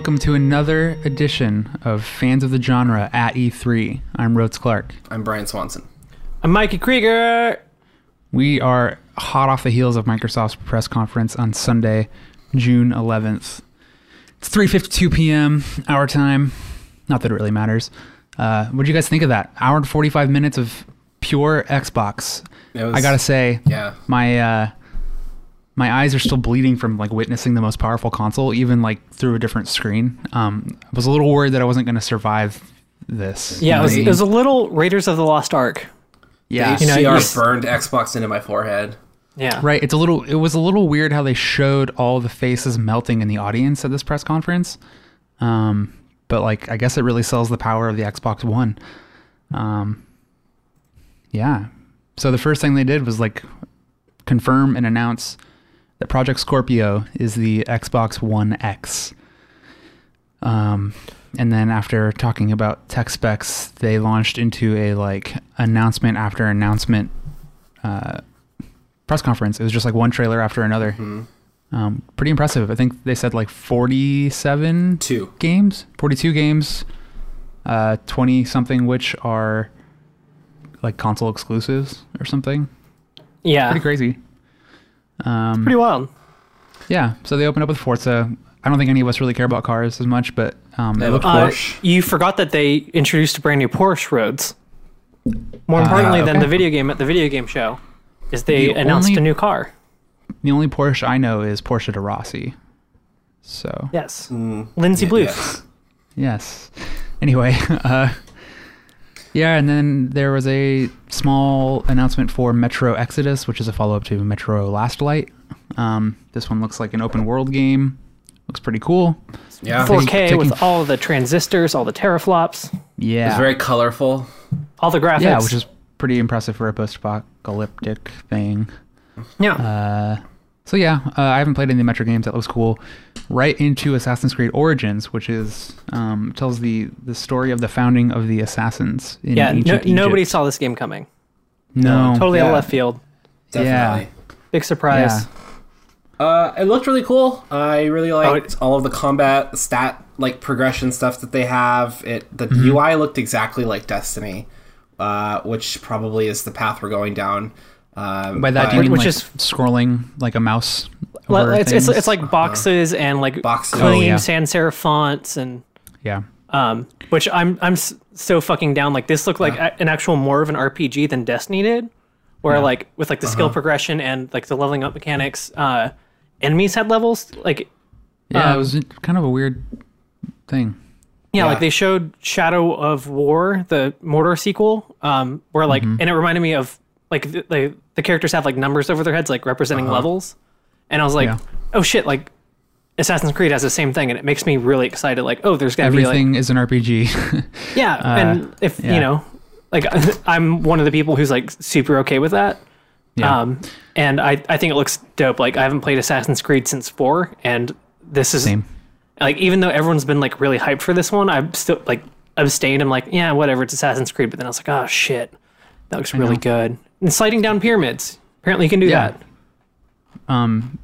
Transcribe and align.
welcome 0.00 0.16
to 0.18 0.32
another 0.34 0.96
edition 1.04 1.68
of 1.82 2.02
Fans 2.02 2.42
of 2.42 2.50
the 2.50 2.60
Genre 2.62 3.10
at 3.12 3.34
E3. 3.34 4.00
I'm 4.16 4.34
Rhodes 4.38 4.56
Clark. 4.56 4.94
I'm 5.10 5.22
Brian 5.22 5.46
Swanson. 5.46 5.86
I'm 6.42 6.50
Mikey 6.52 6.78
Krieger. 6.78 7.60
We 8.32 8.62
are 8.62 8.98
hot 9.18 9.50
off 9.50 9.62
the 9.62 9.68
heels 9.68 9.96
of 9.96 10.06
Microsoft's 10.06 10.54
press 10.54 10.88
conference 10.88 11.36
on 11.36 11.52
Sunday, 11.52 12.08
June 12.54 12.92
11th. 12.92 13.60
It's 14.38 14.48
3:52 14.48 15.12
p.m. 15.12 15.62
our 15.86 16.06
time. 16.06 16.52
Not 17.10 17.20
that 17.20 17.30
it 17.30 17.34
really 17.34 17.50
matters. 17.50 17.90
Uh, 18.38 18.68
what 18.68 18.86
do 18.86 18.88
you 18.90 18.94
guys 18.94 19.06
think 19.06 19.22
of 19.22 19.28
that? 19.28 19.52
Hour 19.60 19.76
and 19.76 19.86
45 19.86 20.30
minutes 20.30 20.56
of 20.56 20.86
pure 21.20 21.64
Xbox. 21.68 22.42
Was- 22.74 22.94
I 22.94 23.02
gotta 23.02 23.18
say, 23.18 23.60
Yeah. 23.66 23.92
my 24.06 24.40
uh, 24.40 24.70
my 25.80 25.90
eyes 25.90 26.14
are 26.14 26.18
still 26.18 26.36
bleeding 26.36 26.76
from 26.76 26.98
like 26.98 27.10
witnessing 27.10 27.54
the 27.54 27.62
most 27.62 27.78
powerful 27.78 28.10
console, 28.10 28.52
even 28.52 28.82
like 28.82 29.00
through 29.14 29.34
a 29.34 29.38
different 29.38 29.66
screen. 29.66 30.18
Um, 30.34 30.78
I 30.84 30.88
was 30.92 31.06
a 31.06 31.10
little 31.10 31.32
worried 31.32 31.54
that 31.54 31.62
I 31.62 31.64
wasn't 31.64 31.86
going 31.86 31.94
to 31.94 32.02
survive 32.02 32.62
this. 33.08 33.62
Yeah, 33.62 33.80
it 33.80 33.82
was, 33.82 33.96
it 33.96 34.06
was 34.06 34.20
a 34.20 34.26
little 34.26 34.68
Raiders 34.68 35.08
of 35.08 35.16
the 35.16 35.24
Lost 35.24 35.54
Ark. 35.54 35.86
yeah. 36.50 36.76
The 36.76 36.84
You 36.84 37.02
know, 37.02 37.14
HDR 37.14 37.34
burned 37.34 37.64
Xbox 37.64 38.14
into 38.14 38.28
my 38.28 38.40
forehead. 38.40 38.96
Yeah. 39.36 39.58
Right. 39.62 39.82
It's 39.82 39.94
a 39.94 39.96
little. 39.96 40.22
It 40.24 40.34
was 40.34 40.52
a 40.52 40.60
little 40.60 40.86
weird 40.86 41.14
how 41.14 41.22
they 41.22 41.32
showed 41.32 41.88
all 41.96 42.20
the 42.20 42.28
faces 42.28 42.78
melting 42.78 43.22
in 43.22 43.28
the 43.28 43.38
audience 43.38 43.82
at 43.82 43.90
this 43.90 44.02
press 44.02 44.22
conference. 44.22 44.76
Um, 45.40 45.94
but 46.28 46.42
like, 46.42 46.68
I 46.68 46.76
guess 46.76 46.98
it 46.98 47.04
really 47.04 47.22
sells 47.22 47.48
the 47.48 47.56
power 47.56 47.88
of 47.88 47.96
the 47.96 48.02
Xbox 48.02 48.44
One. 48.44 48.78
Um, 49.54 50.06
yeah. 51.30 51.68
So 52.18 52.30
the 52.30 52.36
first 52.36 52.60
thing 52.60 52.74
they 52.74 52.84
did 52.84 53.06
was 53.06 53.18
like 53.18 53.42
confirm 54.26 54.76
and 54.76 54.84
announce 54.84 55.38
that 56.00 56.08
Project 56.08 56.40
Scorpio 56.40 57.04
is 57.14 57.36
the 57.36 57.62
Xbox 57.68 58.20
One 58.20 58.56
X. 58.60 59.14
Um, 60.42 60.94
and 61.38 61.52
then 61.52 61.70
after 61.70 62.10
talking 62.12 62.50
about 62.50 62.88
tech 62.88 63.10
specs, 63.10 63.68
they 63.68 63.98
launched 63.98 64.36
into 64.38 64.76
a 64.76 64.94
like 64.94 65.34
announcement 65.58 66.16
after 66.16 66.46
announcement 66.46 67.10
uh, 67.84 68.20
press 69.06 69.22
conference. 69.22 69.60
It 69.60 69.62
was 69.62 69.72
just 69.72 69.84
like 69.84 69.94
one 69.94 70.10
trailer 70.10 70.40
after 70.40 70.62
another. 70.62 70.96
Um, 71.72 72.02
pretty 72.16 72.30
impressive. 72.30 72.70
I 72.70 72.74
think 72.74 73.04
they 73.04 73.14
said 73.14 73.32
like 73.32 73.48
47 73.48 74.98
Two. 74.98 75.32
games, 75.38 75.86
42 75.98 76.32
games, 76.32 76.84
uh, 77.64 77.98
20 78.06 78.44
something 78.44 78.86
which 78.86 79.14
are 79.20 79.70
like 80.82 80.96
console 80.96 81.28
exclusives 81.28 82.02
or 82.18 82.24
something. 82.24 82.68
Yeah. 83.44 83.70
Pretty 83.70 83.82
crazy. 83.82 84.18
Um, 85.24 85.62
Pretty 85.64 85.76
wild. 85.76 86.08
yeah. 86.88 87.14
So 87.24 87.36
they 87.36 87.46
opened 87.46 87.62
up 87.62 87.68
with 87.68 87.78
Forza. 87.78 88.30
I 88.62 88.68
don't 88.68 88.76
think 88.78 88.90
any 88.90 89.00
of 89.00 89.08
us 89.08 89.20
really 89.20 89.32
care 89.34 89.46
about 89.46 89.64
cars 89.64 90.00
as 90.00 90.06
much, 90.06 90.34
but 90.34 90.54
um, 90.76 90.94
They 90.94 91.06
it 91.06 91.10
look 91.10 91.24
Uh. 91.24 91.46
Porsche. 91.48 91.78
you 91.82 92.02
forgot 92.02 92.36
that 92.36 92.50
they 92.50 92.76
introduced 92.92 93.38
a 93.38 93.40
brand 93.40 93.58
new 93.58 93.68
Porsche 93.68 94.10
Rhodes. 94.12 94.54
More 95.66 95.80
Uh, 95.80 95.84
importantly 95.84 96.22
than 96.22 96.40
the 96.40 96.46
video 96.46 96.70
game 96.70 96.90
at 96.90 96.98
the 96.98 97.04
video 97.04 97.28
game 97.28 97.46
show, 97.46 97.78
is 98.32 98.44
they 98.44 98.66
The 98.68 98.72
announced 98.80 99.08
only- 99.10 99.18
a 99.18 99.22
new 99.22 99.34
car. 99.34 99.72
The 100.42 100.50
only 100.52 100.68
Porsche 100.68 101.06
I 101.08 101.18
know 101.18 101.40
is 101.42 101.60
Portia 101.60 101.92
de 101.92 102.00
Rossi. 102.00 102.54
So 103.42 103.88
Yes. 103.92 104.28
Mm, 104.30 104.68
Lindsay 104.76 105.06
yeah, 105.06 105.10
Bluth. 105.12 105.24
yes. 105.26 105.62
Yes. 106.16 106.70
Anyway, 107.22 107.56
uh, 107.84 108.08
yeah, 109.32 109.56
and 109.56 109.68
then 109.68 110.10
there 110.10 110.32
was 110.32 110.46
a 110.46 110.88
small 111.08 111.84
announcement 111.88 112.30
for 112.30 112.52
Metro 112.52 112.94
Exodus, 112.94 113.46
which 113.46 113.60
is 113.60 113.68
a 113.68 113.72
follow 113.72 113.96
up 113.96 114.04
to 114.04 114.22
Metro 114.24 114.68
Last 114.70 115.00
Light. 115.02 115.28
Um, 115.76 116.16
this 116.32 116.50
one 116.50 116.60
looks 116.60 116.80
like 116.80 116.94
an 116.94 117.00
open 117.02 117.24
world 117.24 117.52
game. 117.52 117.98
Looks 118.48 118.60
pretty 118.60 118.80
cool. 118.80 119.16
Yeah. 119.62 119.86
4K 119.86 120.06
taking- 120.06 120.38
with 120.38 120.60
all 120.62 120.84
the 120.84 120.96
transistors, 120.96 121.74
all 121.74 121.84
the 121.84 121.92
teraflops, 121.92 122.76
Yeah. 122.98 123.28
It's 123.28 123.36
very 123.38 123.54
colorful. 123.54 124.26
all 124.80 124.90
the 124.90 124.98
graphics. 125.00 125.20
yeah, 125.20 125.38
which 125.40 125.52
is 125.52 125.66
pretty 125.98 126.18
impressive 126.18 126.56
for 126.56 126.66
a 126.68 126.72
post 126.72 126.96
apocalyptic 126.96 128.08
thing. 128.28 128.68
yeah. 129.38 129.52
Uh, 129.54 130.16
so 130.70 130.76
yeah, 130.76 131.00
uh, 131.18 131.22
I 131.22 131.38
haven't 131.38 131.54
played 131.54 131.68
any 131.68 131.82
Metro 131.82 132.06
games. 132.06 132.26
That 132.26 132.34
looks 132.34 132.46
cool. 132.46 132.78
Right 133.28 133.60
into 133.60 133.96
Assassin's 133.96 134.34
Creed 134.34 134.52
Origins, 134.54 135.12
which 135.12 135.28
is 135.28 135.74
um, 135.92 136.32
tells 136.36 136.60
the 136.60 136.88
the 137.04 137.14
story 137.14 137.50
of 137.50 137.60
the 137.60 137.66
founding 137.66 138.12
of 138.12 138.28
the 138.28 138.38
assassins 138.40 139.18
in 139.24 139.36
yeah. 139.36 139.50
No, 139.50 139.58
ancient 139.58 139.86
nobody 139.86 140.24
saw 140.24 140.44
this 140.44 140.58
game 140.58 140.76
coming. 140.76 141.08
No, 141.74 142.14
Totally 142.16 142.38
out 142.38 142.44
Yeah. 142.44 142.48
of 142.50 142.54
left 142.54 142.70
field. 142.70 143.00
Definitely. 143.50 144.08
Big 144.52 144.62
surprise. 144.62 145.26
Uh, 146.20 146.52
it 146.56 146.64
looked 146.64 146.86
really 146.86 147.02
cool. 147.02 147.44
I 147.50 147.86
really 147.86 148.12
liked 148.12 148.52
it- 148.52 148.56
all 148.62 148.76
of 148.76 148.84
the 148.84 148.90
combat 148.90 149.58
stat 149.58 150.04
like 150.18 150.40
progression 150.40 150.92
stuff 150.92 151.20
that 151.20 151.32
they 151.32 151.46
have. 151.46 152.02
It 152.06 152.26
the 152.36 152.46
UI 152.52 152.94
looked 152.94 153.18
exactly 153.18 153.64
like 153.64 153.88
Destiny, 153.88 154.46
uh, 155.00 155.40
which 155.42 155.82
probably 155.82 156.28
is 156.28 156.44
the 156.44 156.50
path 156.52 156.80
we're 156.80 156.90
going 156.90 157.14
down. 157.14 157.50
Um, 157.96 158.40
By 158.40 158.50
that, 158.52 158.64
but- 158.66 158.70
do 158.70 158.76
you 158.76 158.82
mean 158.82 158.92
Which 158.92 159.00
like 159.00 159.08
is- 159.08 159.24
scrolling 159.36 160.04
like 160.18 160.34
a 160.34 160.40
mouse? 160.40 160.88
Well, 161.28 161.42
over 161.44 161.54
it's, 161.54 161.70
it's, 161.72 161.88
it's 161.88 162.06
like 162.08 162.30
boxes 162.30 162.92
and 162.92 163.20
like 163.20 163.40
Boxes. 163.42 163.78
clean 163.80 163.84
Oh, 164.02 164.06
yeah. 164.06 164.16
sans 164.16 164.52
serif 164.52 164.74
fonts 164.74 165.36
and 165.36 165.62
yeah, 166.02 166.22
um, 166.50 166.88
which 167.10 167.28
I'm 167.32 167.56
I'm 167.62 167.76
so 167.76 168.40
fucking 168.40 168.74
down. 168.74 168.92
Like 168.92 169.06
this 169.06 169.26
looked 169.28 169.38
like 169.38 169.56
a- 169.56 169.80
an 169.80 169.88
actual 169.88 170.16
more 170.16 170.42
of 170.42 170.48
an 170.48 170.56
RPG 170.56 171.08
than 171.08 171.24
Destiny 171.24 171.62
did, 171.62 171.88
where 172.40 172.58
like 172.58 172.88
with 172.96 173.10
like 173.10 173.20
the 173.20 173.28
skill 173.28 173.48
progression 173.48 174.00
and 174.00 174.28
like 174.34 174.46
the 174.46 174.56
leveling 174.56 174.82
up 174.82 174.92
mechanics, 174.94 175.52
uh, 175.56 175.90
enemies 176.40 176.74
had 176.74 176.88
levels. 176.90 177.30
Like 177.44 177.68
yeah. 178.30 178.50
it 178.50 178.52
Um, 178.54 178.58
was 178.58 178.80
kind 179.02 179.16
of 179.16 179.22
a 179.22 179.30
weird 179.30 179.62
thing. 180.48 180.74
yeah, 181.32 181.44
Yeah. 181.44 181.50
like 181.50 181.60
they 181.60 181.70
showed 181.70 182.12
Shadow 182.20 182.72
of 182.74 183.06
War, 183.06 183.66
the 183.68 183.94
Mordor 184.02 184.36
sequel, 184.36 184.96
um, 185.02 185.42
where 185.52 185.66
like 185.66 185.84
and 185.84 186.02
it 186.02 186.12
reminded 186.12 186.40
me 186.40 186.54
of 186.54 186.76
like 187.10 187.30
the, 187.30 187.44
the 187.48 187.74
the 187.96 188.02
characters 188.02 188.32
have 188.32 188.44
like 188.44 188.56
numbers 188.56 188.90
over 188.90 189.02
their 189.04 189.14
heads, 189.14 189.30
like 189.30 189.46
representing 189.46 189.88
levels, 189.88 190.36
and 190.90 191.00
I 191.02 191.04
was 191.04 191.14
like, 191.14 191.26
Yeah. 191.26 191.38
oh 191.74 191.82
shit, 191.82 192.06
like. 192.06 192.30
Assassin's 192.98 193.32
Creed 193.32 193.50
has 193.50 193.62
the 193.62 193.70
same 193.70 193.94
thing, 193.94 194.10
and 194.10 194.18
it 194.18 194.26
makes 194.26 194.44
me 194.44 194.58
really 194.58 194.86
excited. 194.86 195.22
Like, 195.22 195.40
oh, 195.44 195.56
there's 195.56 195.74
gonna 195.74 195.90
be 195.90 195.98
like 195.98 196.06
Everything 196.08 196.34
is 196.34 196.50
an 196.50 196.58
RPG. 196.58 197.46
Yeah, 197.74 197.96
and 198.18 198.54
if 198.60 198.78
yeah. 198.78 198.94
you 198.94 199.00
know, 199.00 199.24
like 199.72 199.86
I'm 200.28 200.62
one 200.62 200.80
of 200.80 200.84
the 200.84 200.90
people 200.90 201.16
who's 201.16 201.30
like 201.30 201.50
super 201.50 201.98
okay 202.00 202.18
with 202.18 202.32
that. 202.32 202.58
yeah, 203.14 203.40
Um, 203.40 203.58
and 203.96 204.20
I 204.20 204.42
I 204.50 204.58
think 204.58 204.72
it 204.72 204.74
looks 204.74 204.98
dope. 205.16 205.38
Like 205.40 205.56
I 205.56 205.62
haven't 205.62 205.80
played 205.80 205.96
Assassin's 205.96 206.42
Creed 206.42 206.68
since 206.68 206.90
four, 206.90 207.30
and 207.42 207.74
this 208.02 208.34
is 208.34 208.44
same. 208.44 208.66
like 209.18 209.38
even 209.38 209.60
though 209.60 209.70
everyone's 209.70 210.04
been 210.04 210.20
like 210.20 210.38
really 210.38 210.58
hyped 210.58 210.82
for 210.82 210.92
this 210.92 211.10
one, 211.10 211.30
I'm 211.30 211.54
still 211.54 211.80
like 211.86 212.02
abstained. 212.36 212.82
I'm 212.82 212.90
like, 212.90 213.06
yeah, 213.10 213.32
whatever, 213.32 213.62
it's 213.62 213.72
Assassin's 213.72 214.12
Creed. 214.12 214.28
But 214.28 214.40
then 214.40 214.46
I 214.46 214.50
was 214.50 214.58
like, 214.58 214.68
oh 214.68 214.86
shit, 214.86 215.32
that 215.88 215.96
looks 215.96 216.12
really 216.12 216.36
good. 216.36 216.76
And 217.00 217.12
sliding 217.12 217.40
down 217.42 217.60
pyramids. 217.60 218.18
Apparently, 218.42 218.66
you 218.66 218.70
can 218.70 218.80
do 218.80 218.86
Yeah. 218.86 219.12
that. 219.12 219.22
Um, 220.28 220.78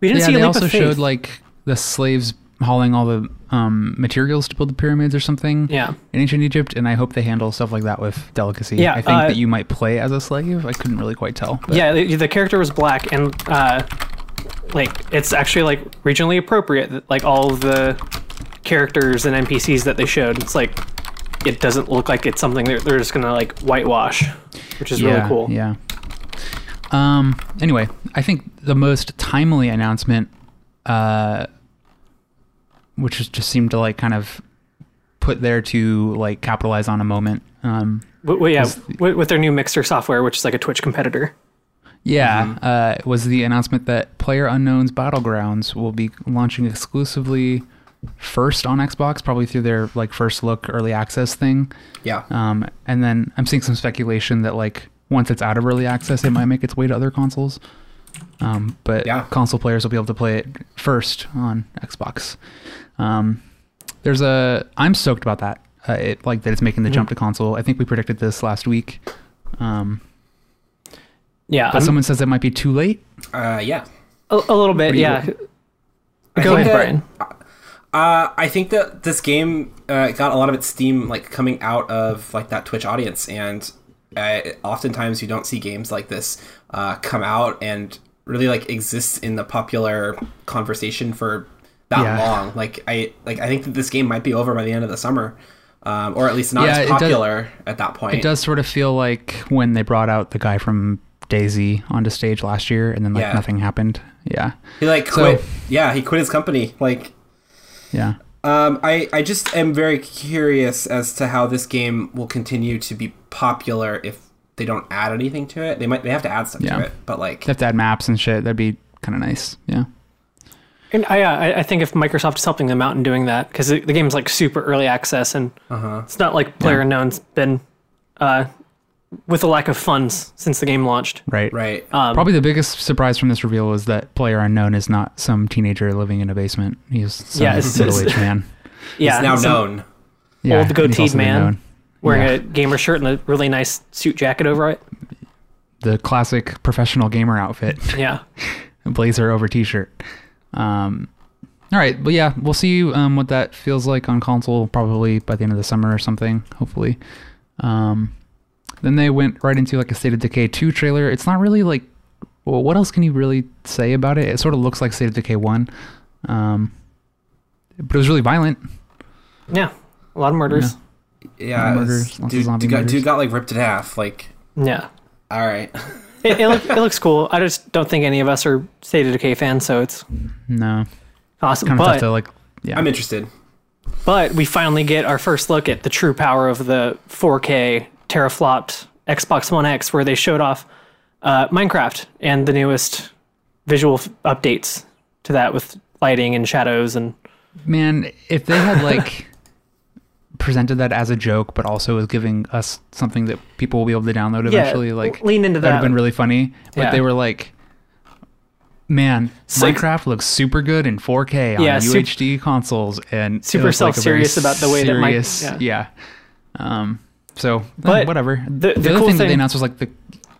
We 0.00 0.08
didn't 0.08 0.20
yeah, 0.20 0.26
see 0.26 0.32
a 0.32 0.34
they 0.36 0.40
leap 0.42 0.46
also 0.46 0.64
of 0.64 0.70
faith. 0.70 0.80
showed 0.82 0.98
like 0.98 1.42
the 1.64 1.76
slaves 1.76 2.34
hauling 2.62 2.94
all 2.94 3.06
the 3.06 3.28
um, 3.50 3.94
materials 3.98 4.46
to 4.48 4.56
build 4.56 4.68
the 4.70 4.74
pyramids 4.74 5.14
or 5.14 5.20
something. 5.20 5.68
yeah, 5.70 5.94
in 6.12 6.20
ancient 6.20 6.42
Egypt, 6.42 6.74
and 6.74 6.86
I 6.88 6.94
hope 6.94 7.12
they 7.14 7.22
handle 7.22 7.50
stuff 7.52 7.72
like 7.72 7.82
that 7.84 8.00
with 8.00 8.30
delicacy. 8.34 8.76
Yeah, 8.76 8.92
I 8.92 8.96
think 9.02 9.08
uh, 9.16 9.28
that 9.28 9.36
you 9.36 9.46
might 9.48 9.68
play 9.68 9.98
as 9.98 10.10
a 10.12 10.20
slave. 10.20 10.66
I 10.66 10.72
couldn't 10.72 10.98
really 10.98 11.14
quite 11.14 11.34
tell. 11.36 11.60
but- 11.66 11.76
yeah. 11.76 11.92
The, 11.92 12.14
the 12.16 12.28
character 12.28 12.58
was 12.58 12.70
black, 12.70 13.12
and 13.12 13.34
uh, 13.48 13.82
like 14.74 14.90
it's 15.12 15.32
actually 15.32 15.62
like 15.62 16.02
regionally 16.02 16.38
appropriate. 16.38 16.90
that, 16.90 17.08
Like 17.10 17.24
all 17.24 17.52
of 17.52 17.60
the 17.60 17.96
characters 18.64 19.24
and 19.24 19.34
NPCs 19.46 19.84
that 19.84 19.96
they 19.96 20.06
showed, 20.06 20.40
it's 20.42 20.54
like 20.54 20.78
it 21.46 21.60
doesn't 21.60 21.88
look 21.88 22.08
like 22.08 22.26
it's 22.26 22.40
something 22.40 22.64
they're, 22.64 22.80
they're 22.80 22.98
just 22.98 23.12
gonna 23.12 23.32
like 23.32 23.58
whitewash, 23.60 24.24
which 24.78 24.92
is 24.92 25.00
yeah, 25.00 25.14
really 25.16 25.28
cool. 25.28 25.50
Yeah. 25.50 25.74
Um. 26.90 27.38
Anyway, 27.60 27.88
I 28.14 28.22
think 28.22 28.64
the 28.64 28.74
most 28.74 29.16
timely 29.18 29.68
announcement, 29.68 30.28
uh, 30.86 31.46
which 32.96 33.20
is 33.20 33.28
just 33.28 33.48
seemed 33.48 33.70
to 33.72 33.78
like 33.78 33.96
kind 33.96 34.14
of 34.14 34.40
put 35.20 35.42
there 35.42 35.60
to 35.60 36.14
like 36.14 36.40
capitalize 36.40 36.88
on 36.88 37.00
a 37.00 37.04
moment. 37.04 37.42
Um. 37.62 38.02
Well, 38.24 38.48
yeah, 38.50 38.64
the- 38.64 38.96
with, 38.98 39.16
with 39.16 39.28
their 39.28 39.38
new 39.38 39.52
Mixer 39.52 39.82
software, 39.82 40.22
which 40.22 40.38
is 40.38 40.44
like 40.44 40.54
a 40.54 40.58
Twitch 40.58 40.82
competitor. 40.82 41.34
Yeah, 42.04 42.56
uh, 42.62 42.96
was 43.04 43.26
the 43.26 43.42
announcement 43.42 43.84
that 43.86 44.16
Player 44.18 44.46
Unknown's 44.46 44.90
Battlegrounds 44.90 45.74
will 45.74 45.92
be 45.92 46.10
launching 46.26 46.64
exclusively 46.64 47.62
first 48.16 48.66
on 48.66 48.78
Xbox, 48.78 49.22
probably 49.22 49.46
through 49.46 49.62
their 49.62 49.90
like 49.94 50.12
first 50.12 50.42
look 50.42 50.66
early 50.68 50.92
access 50.92 51.34
thing. 51.34 51.70
yeah. 52.04 52.24
Um, 52.30 52.64
and 52.86 53.02
then 53.02 53.32
I'm 53.36 53.46
seeing 53.46 53.62
some 53.62 53.74
speculation 53.74 54.42
that 54.42 54.54
like 54.54 54.88
once 55.10 55.30
it's 55.30 55.42
out 55.42 55.56
of 55.58 55.64
early 55.66 55.86
access, 55.86 56.24
it 56.24 56.30
might 56.30 56.44
make 56.46 56.62
its 56.62 56.76
way 56.76 56.86
to 56.86 56.94
other 56.94 57.10
consoles. 57.10 57.58
Um, 58.40 58.76
but 58.84 59.06
Yeah. 59.06 59.24
console 59.30 59.58
players 59.58 59.84
will 59.84 59.90
be 59.90 59.96
able 59.96 60.06
to 60.06 60.14
play 60.14 60.38
it 60.38 60.46
first 60.76 61.26
on 61.34 61.64
Xbox. 61.80 62.36
Um, 62.98 63.42
there's 64.02 64.20
a 64.20 64.66
I'm 64.76 64.94
stoked 64.94 65.22
about 65.24 65.38
that. 65.40 65.60
Uh, 65.88 65.92
it 65.94 66.26
like 66.26 66.42
that 66.42 66.52
it's 66.52 66.62
making 66.62 66.82
the 66.84 66.90
jump 66.90 67.08
to 67.08 67.14
console. 67.14 67.56
I 67.56 67.62
think 67.62 67.78
we 67.78 67.84
predicted 67.84 68.18
this 68.18 68.42
last 68.42 68.66
week. 68.66 69.00
Um, 69.58 70.00
Yeah, 71.48 71.68
but 71.68 71.76
I'm- 71.78 71.84
someone 71.86 72.02
says 72.02 72.20
it 72.20 72.26
might 72.26 72.40
be 72.42 72.50
too 72.50 72.72
late. 72.72 73.02
Uh, 73.32 73.60
yeah. 73.62 73.84
a, 74.30 74.36
a 74.48 74.54
little 74.54 74.74
bit. 74.74 74.94
Yeah, 74.94 75.26
I 76.36 76.42
go 76.42 76.54
ahead, 76.54 76.66
that- 76.66 76.74
Brian. 76.74 77.02
Uh, 77.92 78.28
I 78.36 78.48
think 78.48 78.70
that 78.70 79.02
this 79.02 79.20
game 79.20 79.74
uh, 79.88 80.10
got 80.12 80.32
a 80.32 80.36
lot 80.36 80.48
of 80.48 80.54
its 80.54 80.66
steam 80.66 81.08
like 81.08 81.30
coming 81.30 81.60
out 81.62 81.90
of 81.90 82.32
like 82.34 82.50
that 82.50 82.66
Twitch 82.66 82.84
audience, 82.84 83.28
and 83.28 83.70
uh, 84.16 84.40
oftentimes 84.62 85.22
you 85.22 85.28
don't 85.28 85.46
see 85.46 85.58
games 85.58 85.90
like 85.90 86.08
this 86.08 86.42
uh, 86.70 86.96
come 86.96 87.22
out 87.22 87.56
and 87.62 87.98
really 88.26 88.46
like 88.48 88.68
exist 88.68 89.24
in 89.24 89.36
the 89.36 89.44
popular 89.44 90.18
conversation 90.44 91.14
for 91.14 91.46
that 91.88 92.02
Yeah. 92.02 92.18
long. 92.18 92.52
Like 92.54 92.84
I 92.86 93.12
like 93.24 93.40
I 93.40 93.46
think 93.48 93.64
that 93.64 93.72
this 93.74 93.88
game 93.88 94.06
might 94.06 94.22
be 94.22 94.34
over 94.34 94.54
by 94.54 94.64
the 94.64 94.72
end 94.72 94.84
of 94.84 94.90
the 94.90 94.98
summer, 94.98 95.34
um, 95.84 96.14
or 96.14 96.28
at 96.28 96.36
least 96.36 96.52
not 96.52 96.66
Yeah, 96.66 96.72
as 96.72 96.78
it 96.78 96.82
does- 96.88 97.00
popular 97.00 97.48
at 97.66 97.78
that 97.78 97.94
point. 97.94 98.14
It 98.16 98.22
does 98.22 98.38
sort 98.40 98.58
of 98.58 98.66
feel 98.66 98.92
like 98.94 99.32
when 99.48 99.72
they 99.72 99.80
brought 99.82 100.10
out 100.10 100.32
the 100.32 100.38
guy 100.38 100.58
from 100.58 101.00
DayZ 101.30 101.82
onto 101.90 102.10
stage 102.10 102.42
last 102.42 102.68
year, 102.68 102.92
and 102.92 103.02
then 103.04 103.14
like 103.14 103.22
Yeah. 103.22 103.32
nothing 103.32 103.58
happened. 103.60 104.00
Yeah, 104.24 104.52
He 104.78 104.86
like 104.86 105.06
So- 105.10 105.36
quit. 105.36 105.44
yeah, 105.70 105.94
he 105.94 106.02
quit 106.02 106.18
his 106.18 106.28
company. 106.28 106.74
Like 106.80 107.12
yeah. 107.92 108.14
Um, 108.44 108.78
I, 108.82 109.08
I 109.12 109.22
just 109.22 109.54
am 109.56 109.74
very 109.74 109.98
curious 109.98 110.86
as 110.86 111.12
to 111.14 111.26
how 111.28 111.46
this 111.46 111.66
game 111.66 112.10
will 112.14 112.28
continue 112.28 112.78
to 112.78 112.94
be 112.94 113.08
popular 113.30 114.00
if 114.04 114.20
they 114.56 114.64
don't 114.64 114.86
add 114.90 115.12
anything 115.12 115.46
to 115.48 115.62
it. 115.62 115.78
They 115.80 115.86
might 115.88 116.02
they 116.04 116.10
have 116.10 116.22
to 116.22 116.28
add 116.28 116.46
stuff 116.48 116.62
Yeah. 116.62 116.76
to 116.78 116.84
it, 116.86 116.92
but 117.04 117.18
like 117.18 117.44
They 117.44 117.50
have 117.50 117.56
to 117.58 117.66
add 117.66 117.74
maps 117.74 118.08
and 118.08 118.18
shit. 118.18 118.44
That'd 118.44 118.56
be 118.56 118.76
kind 119.02 119.14
of 119.14 119.20
nice. 119.20 119.56
Yeah. 119.66 119.84
And 120.92 121.04
I, 121.08 121.22
uh, 121.22 121.36
I 121.36 121.58
I 121.58 121.62
think 121.64 121.82
if 121.82 121.92
Microsoft 121.92 122.38
is 122.38 122.44
helping 122.44 122.66
them 122.68 122.80
out 122.80 122.96
in 122.96 123.02
doing 123.02 123.26
that, 123.26 123.48
because 123.48 123.68
the, 123.68 123.80
the 123.80 123.92
game's 123.92 124.14
like 124.14 124.28
super 124.28 124.62
early 124.62 124.86
access 124.86 125.34
and 125.34 125.50
Uh-huh. 125.68 126.02
it's 126.04 126.18
not 126.18 126.34
like 126.34 126.58
Player 126.60 126.80
Unknown's 126.80 127.18
been 127.18 127.60
uh, 128.20 128.46
with 129.26 129.42
a 129.42 129.46
lack 129.46 129.68
of 129.68 129.76
funds 129.76 130.32
since 130.36 130.60
the 130.60 130.66
game 130.66 130.84
launched. 130.84 131.22
Right. 131.26 131.52
right. 131.52 131.82
Um, 131.94 132.14
Probably 132.14 132.32
the 132.34 132.40
biggest 132.42 132.80
surprise 132.80 133.16
from 133.18 133.28
this 133.30 133.42
reveal 133.42 133.68
was 133.68 133.86
that 133.86 134.14
player 134.14 134.38
unknown 134.38 134.74
is 134.74 134.88
not 134.88 135.18
some 135.18 135.48
teenager 135.48 135.92
living 135.94 136.20
in 136.20 136.28
a 136.30 136.34
basement. 136.34 136.76
He's 136.90 137.14
some 137.14 137.42
Yeah, 137.44 137.50
it's- 137.56 137.78
middle-aged 137.78 138.16
man. 138.16 138.44
yeah, 138.98 139.14
it's 139.32 139.42
now 139.42 139.50
known. 139.50 139.84
Yeah, 140.42 140.58
Old 140.58 140.66
and 140.68 140.76
goateed 140.76 140.88
he's 140.88 141.00
also 141.00 141.18
been 141.18 141.26
man. 141.26 141.60
wearing 142.02 142.22
Yeah. 142.22 142.28
a 142.32 142.38
gamer 142.38 142.78
shirt 142.78 142.98
and 143.00 143.08
a 143.08 143.20
really 143.26 143.48
nice 143.48 143.82
suit 143.92 144.16
jacket 144.16 144.46
over 144.46 144.70
it. 144.70 144.82
the 145.82 145.96
classic 145.98 146.62
professional 146.62 147.08
gamer 147.08 147.38
outfit, 147.38 147.78
Yeah. 147.96 148.20
blazer 148.84 149.30
over 149.30 149.48
t-shirt. 149.48 149.90
Um, 150.54 151.08
all 151.72 151.78
right, 151.78 152.02
but 152.02 152.12
yeah, 152.12 152.32
we'll 152.40 152.54
see 152.54 152.90
um, 152.92 153.16
what 153.16 153.28
that 153.28 153.54
feels 153.54 153.86
like 153.86 154.08
on 154.08 154.20
console 154.20 154.66
probably 154.68 155.18
by 155.20 155.36
the 155.36 155.42
end 155.44 155.52
of 155.52 155.58
the 155.58 155.64
summer 155.64 155.92
or 155.94 155.98
something. 155.98 156.42
Hopefully. 156.56 156.98
Um, 157.60 158.14
then 158.82 158.96
they 158.96 159.10
went 159.10 159.42
right 159.42 159.56
into 159.56 159.76
like 159.76 159.90
a 159.90 159.94
State 159.94 160.12
of 160.12 160.18
Decay 160.20 160.48
2 160.48 160.72
trailer. 160.72 161.10
It's 161.10 161.26
not 161.26 161.38
really 161.40 161.62
like, 161.62 161.82
well, 162.44 162.62
what 162.62 162.76
else 162.76 162.90
can 162.90 163.02
you 163.02 163.12
really 163.12 163.44
say 163.64 163.92
about 163.92 164.18
it? 164.18 164.28
It 164.28 164.38
sort 164.40 164.54
of 164.54 164.60
looks 164.60 164.80
like 164.80 164.92
State 164.92 165.08
of 165.08 165.14
Decay 165.14 165.36
1, 165.36 165.68
um, 166.28 166.72
but 167.78 167.94
it 167.94 167.98
was 167.98 168.08
really 168.08 168.20
violent. 168.20 168.58
Yeah. 169.52 169.70
A 170.16 170.18
lot 170.20 170.28
of 170.28 170.34
murders. 170.34 170.76
Yeah, 171.38 171.74
Murders, 171.74 172.00
it's- 172.06 172.20
lots 172.20 172.24
of 172.24 172.30
dude, 172.38 172.44
zombie 172.44 172.60
dude, 172.66 172.70
got, 172.70 172.76
murders. 172.78 172.92
dude 172.92 173.04
got 173.04 173.16
like 173.18 173.32
ripped 173.32 173.50
in 173.52 173.58
half. 173.58 173.98
Like, 173.98 174.26
Yeah. 174.56 174.88
all 175.30 175.46
right, 175.46 175.70
It, 176.24 176.40
it, 176.40 176.48
look, 176.48 176.64
it 176.64 176.76
looks 176.76 176.98
cool. 176.98 177.28
I 177.30 177.38
just 177.38 177.70
don't 177.70 177.88
think 177.88 178.04
any 178.04 178.18
of 178.20 178.28
us 178.28 178.44
are 178.46 178.66
State 178.82 179.06
of 179.06 179.12
Decay 179.12 179.34
fans, 179.34 179.64
so 179.64 179.80
it's 179.80 180.04
No, 180.48 180.84
awesome. 181.42 181.68
kind 181.68 181.80
of 181.80 181.84
But 181.86 181.92
tough 181.92 182.00
to 182.00 182.10
like. 182.10 182.28
Yeah, 182.64 182.76
I'm 182.78 182.86
interested. 182.88 183.26
But 184.04 184.32
we 184.32 184.44
finally 184.44 184.82
get 184.84 185.04
our 185.04 185.18
first 185.18 185.48
look 185.48 185.68
at 185.68 185.82
the 185.84 185.90
true 185.90 186.12
power 186.14 186.48
of 186.48 186.66
the 186.66 186.98
4K 187.08 187.86
teraflopped 188.08 188.86
Xbox 189.06 189.50
One 189.50 189.66
X, 189.66 189.92
where 189.92 190.04
they 190.04 190.14
showed 190.14 190.40
off 190.40 190.66
uh, 191.22 191.48
Minecraft 191.48 192.06
and 192.20 192.46
the 192.46 192.52
newest 192.52 193.10
visual 193.66 193.94
f- 193.94 194.08
updates 194.24 194.84
to 195.24 195.32
that 195.32 195.52
with 195.52 195.78
lighting 196.00 196.34
and 196.34 196.48
shadows 196.48 196.94
and 196.96 197.14
Man, 197.64 198.12
if 198.28 198.46
they 198.46 198.56
had 198.56 198.82
like 198.84 199.26
presented 200.38 200.76
that 200.76 200.92
as 200.92 201.10
a 201.10 201.16
joke, 201.16 201.54
but 201.54 201.66
also 201.66 201.96
was 201.96 202.06
giving 202.06 202.46
us 202.50 202.78
something 202.92 203.24
that 203.24 203.38
people 203.56 203.80
will 203.80 203.86
be 203.86 203.92
able 203.92 204.04
to 204.04 204.12
download 204.12 204.46
eventually, 204.46 204.92
like 204.92 205.20
lean 205.22 205.44
into 205.44 205.58
that 205.60 205.66
would 205.66 205.70
that. 205.70 205.74
have 205.74 205.82
been 205.82 205.94
really 205.94 206.12
funny. 206.12 206.54
But 206.76 206.82
Yeah. 206.82 206.90
they 206.92 207.00
were 207.00 207.12
like, 207.12 207.52
"Man, 208.88 209.30
Six- 209.48 209.80
Minecraft 209.80 210.06
looks 210.06 210.24
super 210.26 210.62
good 210.62 210.86
in 210.86 210.98
4K 210.98 211.56
on 211.58 211.64
Yeah, 211.64 211.78
UHD 211.78 212.38
consoles," 212.40 213.00
and 213.10 213.44
Super 213.44 213.64
was, 213.66 213.80
like, 213.80 213.94
self-serious 213.94 214.36
about 214.36 214.56
the 214.56 214.68
way 214.68 214.84
that 214.84 214.94
Min- 214.94 215.24
yeah. 215.42 215.56
yeah. 215.58 215.86
Um. 216.54 217.00
So, 217.38 217.62
But 217.78 218.02
eh, 218.02 218.04
whatever. 218.04 218.44
the- 218.48 218.74
the 218.74 218.90
other 218.90 218.98
cool 218.98 219.08
thing, 219.08 219.16
that 219.18 219.26
they 219.28 219.34
announced 219.34 219.54
was 219.54 219.62
like 219.62 219.78
the 219.78 219.88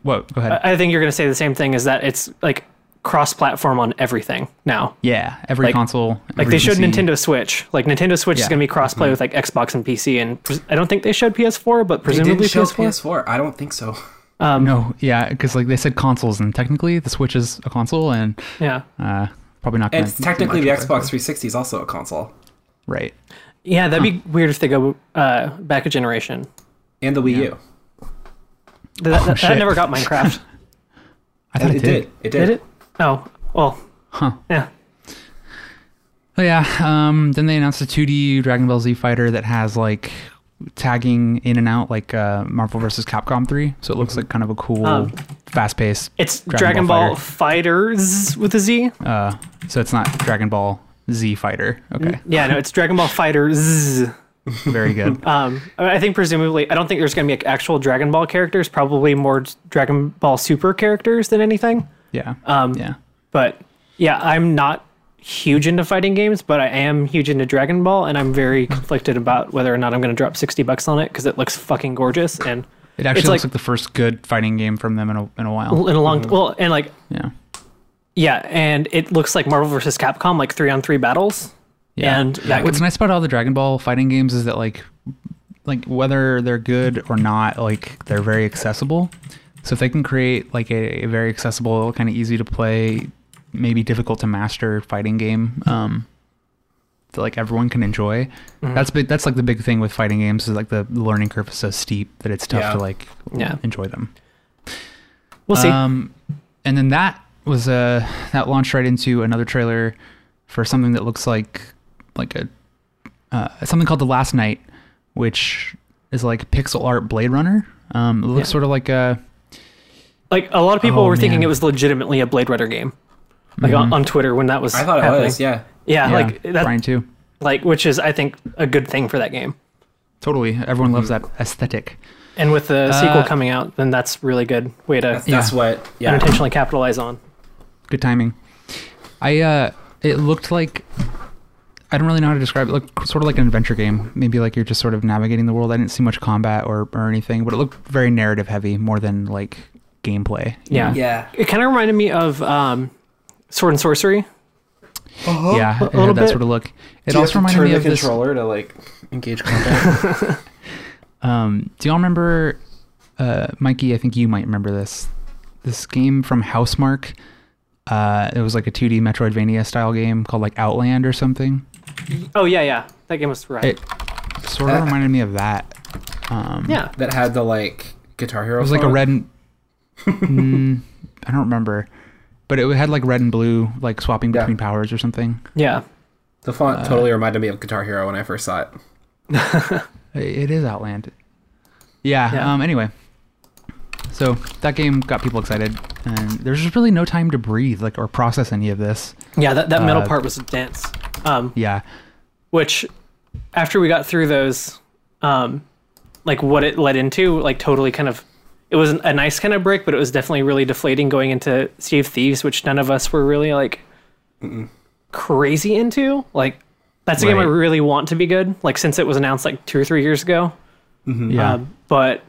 what? 0.02 0.32
Go 0.32 0.40
ahead. 0.40 0.60
I 0.62 0.76
think 0.76 0.92
you're 0.92 1.00
going 1.00 1.08
to 1.08 1.16
say 1.16 1.26
the 1.26 1.34
same 1.34 1.54
thing 1.54 1.74
is 1.74 1.84
that 1.84 2.04
it's 2.04 2.30
like 2.42 2.64
cross-platform 3.02 3.78
on 3.80 3.94
everything 3.98 4.48
now. 4.64 4.94
yeah, 5.02 5.36
every 5.48 5.66
like- 5.66 5.74
console. 5.74 6.20
Like 6.36 6.40
every 6.46 6.50
they 6.52 6.58
showed 6.58 6.76
PC. 6.76 6.92
Nintendo 6.92 7.18
Switch. 7.18 7.66
Like 7.72 7.86
Nintendo 7.86 8.18
Switch 8.18 8.38
is 8.38 8.48
going 8.48 8.58
to 8.58 8.62
be 8.62 8.66
cross-play 8.68 9.08
with 9.10 9.20
like 9.20 9.32
Xbox 9.32 9.74
and 9.74 9.84
PC, 9.84 10.20
and 10.20 10.42
pres- 10.42 10.60
I 10.68 10.74
don't 10.74 10.88
think 10.88 11.02
they 11.04 11.12
showed 11.12 11.34
PS4, 11.34 11.86
but 11.86 12.00
They 12.00 12.04
presumably 12.04 12.34
didn't 12.36 12.50
show 12.50 12.64
PS4. 12.64 13.22
PS4. 13.22 13.28
I 13.28 13.36
don't 13.38 13.56
think 13.56 13.72
so. 13.72 13.96
No, 14.40 14.94
yeah, 15.00 15.28
because 15.30 15.54
like 15.56 15.66
they 15.68 15.76
said 15.76 15.96
consoles, 15.96 16.38
and 16.40 16.54
technically 16.54 16.98
the 16.98 17.10
Switch 17.10 17.34
is 17.34 17.60
a 17.64 17.70
console, 17.70 18.12
and 18.12 18.40
Yeah, 18.60 18.82
uh, 18.98 19.28
probably 19.62 19.80
not. 19.80 19.94
And 19.94 20.06
technically, 20.16 20.60
the 20.60 20.66
much 20.66 20.80
with 20.80 20.84
it. 20.84 20.92
Xbox 20.92 21.08
360 21.08 21.46
is 21.48 21.54
also 21.54 21.80
a 21.82 21.86
console, 21.86 22.32
right? 22.86 23.14
yeah, 23.64 23.88
that'd 23.88 24.02
be 24.02 24.22
weird 24.30 24.50
if 24.50 24.58
they 24.60 24.68
go 24.68 24.94
uh, 25.14 25.48
back 25.58 25.86
a 25.86 25.90
generation. 25.90 26.46
And 27.02 27.14
the 27.16 27.22
Wii 27.22 27.36
U. 27.36 27.58
That, 28.00 28.08
that- 29.02 29.26
that 29.26 29.28
Oh, 29.30 29.34
shit. 29.34 29.58
never 29.58 29.74
got 29.74 29.90
Minecraft. 29.90 30.40
I 31.54 31.58
thought 31.58 31.70
It, 31.70 31.76
it, 31.76 31.82
did. 31.82 31.94
It 32.22 32.30
did. 32.30 32.32
Did 32.32 32.50
it? 32.50 32.62
Oh, 33.00 33.26
well, 33.54 33.78
Huh. 34.10 34.32
yeah. 34.50 34.68
Oh 36.36 36.42
yeah. 36.42 36.64
Um. 36.80 37.32
Then 37.32 37.46
they 37.46 37.56
announced 37.56 37.80
a 37.80 37.84
2D 37.84 38.42
Dragon 38.42 38.66
Ball 38.68 38.78
Z 38.80 38.94
fighter 38.94 39.30
that 39.30 39.44
has 39.44 39.76
like 39.76 40.10
tagging 40.76 41.38
in 41.38 41.56
and 41.58 41.68
out 41.68 41.90
like 41.90 42.14
uh, 42.14 42.44
Marvel 42.44 42.78
vs. 42.80 43.04
Capcom 43.04 43.46
3. 43.48 43.74
So 43.80 43.92
it 43.92 43.96
looks 43.96 44.16
like 44.16 44.28
kind 44.28 44.42
of 44.44 44.50
a 44.50 44.54
cool, 44.56 44.86
Um, 44.86 45.10
fast-paced. 45.46 46.10
It's 46.18 46.40
Dragon 46.40 46.58
Dragon, 46.58 46.86
Ball 46.86 47.06
Ball, 47.08 47.16
Fighters 47.16 48.36
with 48.36 48.54
a 48.54 48.60
Z. 48.60 48.90
Uh. 49.00 49.34
So 49.68 49.80
it's 49.80 49.92
not 49.92 50.06
Dragon 50.20 50.48
Ball 50.48 50.80
Z 51.10 51.34
fighter. 51.36 51.80
Okay. 51.92 52.20
Yeah, 52.28 52.46
no, 52.46 52.56
it's 52.58 52.70
Dragon 52.70 52.96
Ball 52.96 53.08
Fighters. 53.08 54.02
Very 54.64 54.94
good. 54.94 55.24
Um, 55.26 55.60
I 55.78 55.96
I 55.96 55.98
think 56.00 56.14
presumably, 56.14 56.70
I 56.70 56.74
don't 56.74 56.86
think 56.88 57.00
there's 57.00 57.14
going 57.14 57.26
to 57.28 57.36
be 57.36 57.46
actual 57.46 57.78
Dragon 57.78 58.10
Ball 58.10 58.26
characters. 58.26 58.68
Probably 58.68 59.14
more 59.14 59.44
Dragon 59.70 60.08
Ball 60.20 60.36
Super 60.38 60.72
characters 60.74 61.28
than 61.28 61.40
anything. 61.40 61.86
Yeah. 62.12 62.34
Um, 62.46 62.74
yeah. 62.74 62.94
But 63.30 63.60
yeah, 63.98 64.18
I'm 64.22 64.54
not 64.54 64.84
huge 65.20 65.66
into 65.66 65.84
fighting 65.84 66.14
games, 66.14 66.40
but 66.42 66.60
I 66.60 66.68
am 66.68 67.04
huge 67.06 67.28
into 67.28 67.44
Dragon 67.44 67.82
Ball, 67.82 68.06
and 68.06 68.16
I'm 68.16 68.32
very 68.32 68.66
conflicted 68.66 69.16
about 69.16 69.52
whether 69.52 69.72
or 69.74 69.76
not 69.78 69.92
I'm 69.92 70.00
going 70.00 70.14
to 70.14 70.16
drop 70.16 70.36
sixty 70.36 70.62
bucks 70.62 70.88
on 70.88 70.98
it 70.98 71.08
because 71.08 71.26
it 71.26 71.36
looks 71.36 71.56
fucking 71.56 71.94
gorgeous 71.94 72.38
and 72.40 72.64
It 72.96 73.04
actually 73.06 73.20
it's 73.20 73.28
looks 73.28 73.28
like- 73.28 73.44
like 73.44 73.52
the 73.52 73.58
first 73.58 73.92
good 73.94 74.26
fighting 74.26 74.56
game 74.56 74.76
from 74.76 74.96
them 74.96 75.10
in 75.10 75.16
a 75.16 75.28
in 75.38 75.46
a 75.46 75.52
while. 75.52 75.88
in 75.88 75.96
a 75.96 76.00
long 76.02 76.22
well, 76.28 76.54
and 76.58 76.70
like 76.70 76.92
Yeah. 77.10 77.30
yeah, 78.14 78.42
and 78.48 78.88
it 78.92 79.12
looks 79.12 79.34
like 79.34 79.46
Marvel 79.46 79.68
vs. 79.68 79.98
Capcom, 79.98 80.38
like 80.38 80.54
three 80.54 80.70
on 80.70 80.80
three 80.82 80.96
battles. 80.96 81.52
Yeah. 81.98 82.20
And 82.20 82.36
that 82.36 82.64
What's 82.64 82.78
could, 82.78 82.84
nice 82.84 82.96
about 82.96 83.10
all 83.10 83.20
the 83.20 83.28
Dragon 83.28 83.54
Ball 83.54 83.78
fighting 83.78 84.08
games 84.08 84.32
is 84.34 84.44
that 84.44 84.56
like 84.56 84.84
like 85.64 85.84
whether 85.84 86.40
they're 86.40 86.58
good 86.58 87.02
or 87.10 87.16
not, 87.16 87.58
like 87.58 88.02
they're 88.06 88.22
very 88.22 88.44
accessible. 88.44 89.10
So 89.64 89.74
if 89.74 89.80
they 89.80 89.88
can 89.88 90.02
create 90.02 90.54
like 90.54 90.70
a, 90.70 91.04
a 91.04 91.06
very 91.06 91.28
accessible, 91.28 91.92
kind 91.92 92.08
of 92.08 92.14
easy 92.14 92.38
to 92.38 92.44
play, 92.44 93.08
maybe 93.52 93.82
difficult 93.82 94.20
to 94.20 94.26
master 94.26 94.80
fighting 94.82 95.18
game, 95.18 95.62
um, 95.66 96.06
that 97.12 97.20
like 97.20 97.36
everyone 97.36 97.68
can 97.68 97.82
enjoy. 97.82 98.24
Mm-hmm. 98.62 98.74
That's 98.74 98.90
big. 98.90 99.08
That's 99.08 99.26
like 99.26 99.34
the 99.34 99.42
big 99.42 99.62
thing 99.62 99.80
with 99.80 99.92
fighting 99.92 100.20
games 100.20 100.48
is 100.48 100.54
like 100.54 100.68
the 100.68 100.86
learning 100.90 101.28
curve 101.28 101.48
is 101.48 101.54
so 101.56 101.70
steep 101.70 102.08
that 102.20 102.32
it's 102.32 102.46
tough 102.46 102.60
Yeah. 102.62 102.72
to 102.72 102.78
like 102.78 103.06
Yeah. 103.36 103.56
enjoy 103.62 103.86
them. 103.88 104.14
we'll 105.46 105.56
see. 105.56 105.68
Um, 105.68 106.14
and 106.64 106.76
then 106.76 106.88
that 106.88 107.22
was 107.44 107.66
uh 107.68 108.06
that 108.32 108.48
launched 108.48 108.74
right 108.74 108.84
into 108.84 109.22
another 109.22 109.44
trailer 109.44 109.94
for 110.46 110.64
something 110.64 110.92
that 110.92 111.04
looks 111.04 111.26
like 111.26 111.62
like 112.18 112.34
a 112.34 112.48
uh, 113.32 113.48
something 113.64 113.86
called 113.86 114.00
the 114.00 114.06
Last 114.06 114.34
Night, 114.34 114.60
which 115.14 115.74
is 116.12 116.24
like 116.24 116.50
pixel 116.50 116.84
art 116.84 117.08
Blade 117.08 117.30
Runner. 117.30 117.66
Um, 117.92 118.22
it 118.24 118.26
looks 118.26 118.48
Yeah. 118.48 118.52
sort 118.52 118.64
of 118.64 118.70
like 118.70 118.88
a 118.88 119.18
like 120.30 120.48
a 120.52 120.60
lot 120.62 120.76
of 120.76 120.82
people 120.82 121.00
oh, 121.00 121.06
were 121.06 121.16
thinking 121.16 121.42
it 121.42 121.46
was 121.46 121.62
legitimately 121.62 122.20
a 122.20 122.26
Blade 122.26 122.50
Runner 122.50 122.66
game. 122.66 122.92
Like 123.60 123.72
on, 123.72 123.92
on 123.92 124.04
Twitter 124.04 124.34
when 124.34 124.46
that 124.46 124.62
was 124.62 124.74
I 124.74 124.84
thought 124.84 124.98
it 124.98 125.02
happening. 125.04 125.24
was. 125.24 125.40
Yeah. 125.40 125.62
Yeah, 125.86 126.08
yeah, 126.10 126.14
like 126.14 126.42
that 126.42 126.64
Brian 126.64 126.80
too. 126.80 127.06
like 127.40 127.64
which 127.64 127.86
is 127.86 127.98
I 127.98 128.12
think 128.12 128.36
a 128.56 128.66
good 128.66 128.86
thing 128.86 129.08
for 129.08 129.18
that 129.18 129.32
game. 129.32 129.54
Totally, 130.20 130.60
everyone 130.66 130.92
loves 130.92 131.08
that 131.08 131.22
aesthetic. 131.40 131.98
And 132.36 132.52
with 132.52 132.68
the 132.68 132.92
sequel 132.92 133.18
Uh, 133.22 133.26
coming 133.26 133.48
out, 133.48 133.74
then 133.76 133.90
that's 133.90 134.22
really 134.22 134.44
good 134.44 134.70
way 134.86 135.00
to 135.00 135.06
That's, 135.08 135.24
that's 135.26 135.50
Yeah. 135.52 135.56
what. 135.56 135.90
Yeah. 135.98 136.10
unintentionally 136.10 136.50
capitalize 136.50 136.98
on. 136.98 137.18
Good 137.88 138.00
timing. 138.02 138.34
I 139.20 139.40
uh, 139.40 139.70
it 140.02 140.18
looked 140.18 140.52
like 140.52 140.84
I 141.90 141.96
don't 141.98 142.06
really 142.06 142.20
know 142.20 142.26
how 142.28 142.34
to 142.34 142.40
describe 142.40 142.68
it. 142.68 142.70
It 142.70 142.74
looked 142.74 143.08
sort 143.08 143.22
of 143.22 143.26
like 143.26 143.38
an 143.38 143.46
adventure 143.46 143.74
game. 143.74 144.12
Maybe 144.14 144.40
like 144.40 144.56
you're 144.56 144.64
just 144.64 144.80
sort 144.80 144.92
of 144.94 145.04
navigating 145.04 145.46
the 145.46 145.52
world. 145.54 145.72
I 145.72 145.76
didn't 145.78 145.90
see 145.90 146.02
much 146.02 146.20
combat 146.20 146.66
or 146.66 146.88
or 146.92 147.08
anything, 147.08 147.44
but 147.44 147.54
it 147.54 147.56
looked 147.56 147.74
very 147.88 148.10
narrative 148.10 148.48
heavy 148.48 148.76
more 148.76 148.98
than 148.98 149.24
like 149.26 149.56
gameplay. 150.04 150.54
Yeah. 150.68 150.88
know? 150.90 150.94
Yeah. 150.96 151.28
It 151.32 151.46
kind 151.48 151.62
of 151.62 151.68
reminded 151.70 151.94
me 151.94 152.10
of 152.10 152.42
um, 152.42 152.90
Sword 153.50 153.72
and 153.74 153.80
Sworcery. 153.82 154.24
Yeah, 155.26 155.76
it 155.78 155.94
little 155.94 156.06
had 156.08 156.16
that 156.16 156.20
bit. 156.22 156.28
sort 156.28 156.42
of 156.42 156.48
look. 156.48 156.66
It 157.06 157.12
Do 157.12 157.14
you 157.14 157.20
also 157.20 157.20
have 157.20 157.30
to 157.32 157.38
reminded 157.38 157.56
turn 157.56 157.64
me 157.64 157.70
the 157.72 157.76
of 157.78 157.82
this. 157.84 158.00
controller 158.00 158.34
to 158.34 158.44
like 158.44 158.74
engage 159.12 159.42
combat. 159.42 160.38
Um, 161.20 161.70
do 161.80 161.88
y'all 161.88 161.96
remember, 161.96 162.60
uh, 163.18 163.48
Mikey? 163.58 163.92
I 163.92 163.98
think 163.98 164.14
you 164.14 164.28
might 164.28 164.44
remember 164.44 164.70
this. 164.70 165.08
This 165.64 165.84
game 165.84 166.22
from 166.22 166.44
Housemarque. 166.44 167.12
Uh, 167.88 168.30
it 168.36 168.40
was 168.40 168.54
like 168.54 168.68
a 168.68 168.70
2D 168.70 169.00
Metroidvania 169.00 169.66
style 169.66 169.92
game 169.92 170.22
called 170.22 170.42
like 170.42 170.56
Outland 170.58 171.04
or 171.04 171.12
something. 171.12 171.66
Oh 172.34 172.44
yeah, 172.44 172.62
yeah. 172.62 172.88
That 173.08 173.16
game 173.16 173.28
was 173.28 173.48
right. 173.50 173.64
It 173.64 173.80
sort 174.48 174.70
of 174.70 174.82
Uh, 174.82 174.84
reminded 174.84 175.08
me 175.10 175.20
of 175.20 175.32
that. 175.34 175.74
Um, 176.30 176.66
yeah. 176.68 176.92
that 176.98 177.12
had 177.14 177.34
the 177.34 177.42
like 177.42 177.94
Guitar 178.16 178.44
Hero. 178.44 178.58
It 178.58 178.62
was 178.62 178.72
like 178.72 178.82
a 178.82 178.88
red 178.88 179.08
and 179.08 179.28
mm, 180.06 180.80
I 181.26 181.30
don't 181.32 181.40
remember, 181.40 181.88
but 182.48 182.58
it 182.58 182.68
had 182.76 182.88
like 182.90 183.04
red 183.04 183.20
and 183.20 183.32
blue, 183.32 183.70
like 183.80 184.00
swapping 184.00 184.32
Yeah. 184.34 184.42
between 184.42 184.56
powers 184.56 184.92
or 184.92 184.98
something. 184.98 185.40
Yeah. 185.54 185.82
The 186.42 186.52
font 186.52 186.86
totally 186.86 187.10
reminded 187.12 187.40
me 187.42 187.48
of 187.48 187.60
Guitar 187.60 187.82
Hero 187.84 188.06
when 188.06 188.14
I 188.14 188.22
first 188.22 188.44
saw 188.44 188.60
it. 188.62 188.68
It 190.14 190.50
is 190.50 190.64
Outland. 190.64 191.12
Yeah. 192.02 192.32
Yeah. 192.32 192.52
Um. 192.54 192.62
Anyway, 192.62 192.88
so 194.10 194.34
that 194.62 194.74
game 194.74 195.00
got 195.00 195.22
people 195.22 195.38
excited, 195.38 195.76
and 196.06 196.30
there's 196.40 196.60
just 196.62 196.74
really 196.74 196.90
no 196.90 197.04
time 197.04 197.30
to 197.30 197.38
breathe, 197.38 197.82
like 197.82 197.98
or 197.98 198.08
process 198.08 198.50
any 198.52 198.70
of 198.70 198.78
this. 198.78 199.14
Yeah, 199.36 199.52
that, 199.54 199.68
that 199.68 199.82
middle 199.82 200.02
Uh, 200.02 200.06
part 200.08 200.24
was 200.24 200.36
dense. 200.36 200.84
Um, 201.24 201.52
Yeah. 201.56 201.80
which 202.50 202.86
after 203.54 203.80
we 203.80 203.88
got 203.88 204.06
through 204.06 204.26
those, 204.28 204.78
um, 205.22 205.62
like 206.24 206.42
what 206.42 206.64
it 206.64 206.78
led 206.78 206.96
into, 206.96 207.40
like 207.40 207.58
totally 207.58 207.90
kind 207.92 208.08
of 208.08 208.24
it 208.70 208.76
was 208.76 208.90
a 208.90 209.12
nice 209.14 209.40
kind 209.40 209.54
of 209.54 209.62
break, 209.62 209.86
but 209.86 209.94
it 209.94 209.96
was 209.96 210.10
definitely 210.10 210.42
really 210.42 210.66
deflating 210.66 211.08
going 211.08 211.30
into 211.30 211.70
Sea 211.78 212.00
of 212.00 212.06
Thieves, 212.06 212.44
which 212.44 212.66
none 212.66 212.78
of 212.78 212.90
us 212.90 213.10
were 213.10 213.24
really 213.24 213.54
like 213.54 213.80
crazy 215.12 215.74
into. 215.74 216.24
Like 216.34 216.58
that's 217.04 217.22
a 217.22 217.26
game 217.26 217.38
I 217.38 217.44
really 217.44 217.80
want 217.80 218.08
to 218.08 218.14
be 218.14 218.26
good. 218.26 218.54
Like 218.62 218.76
since 218.78 218.98
it 218.98 219.06
was 219.06 219.16
announced 219.16 219.44
like 219.44 219.64
two 219.66 219.78
or 219.80 219.84
three 219.84 220.02
years 220.02 220.22
ago. 220.22 220.52
Yeah. 221.06 221.54
Um, 221.54 221.74
but 221.88 222.22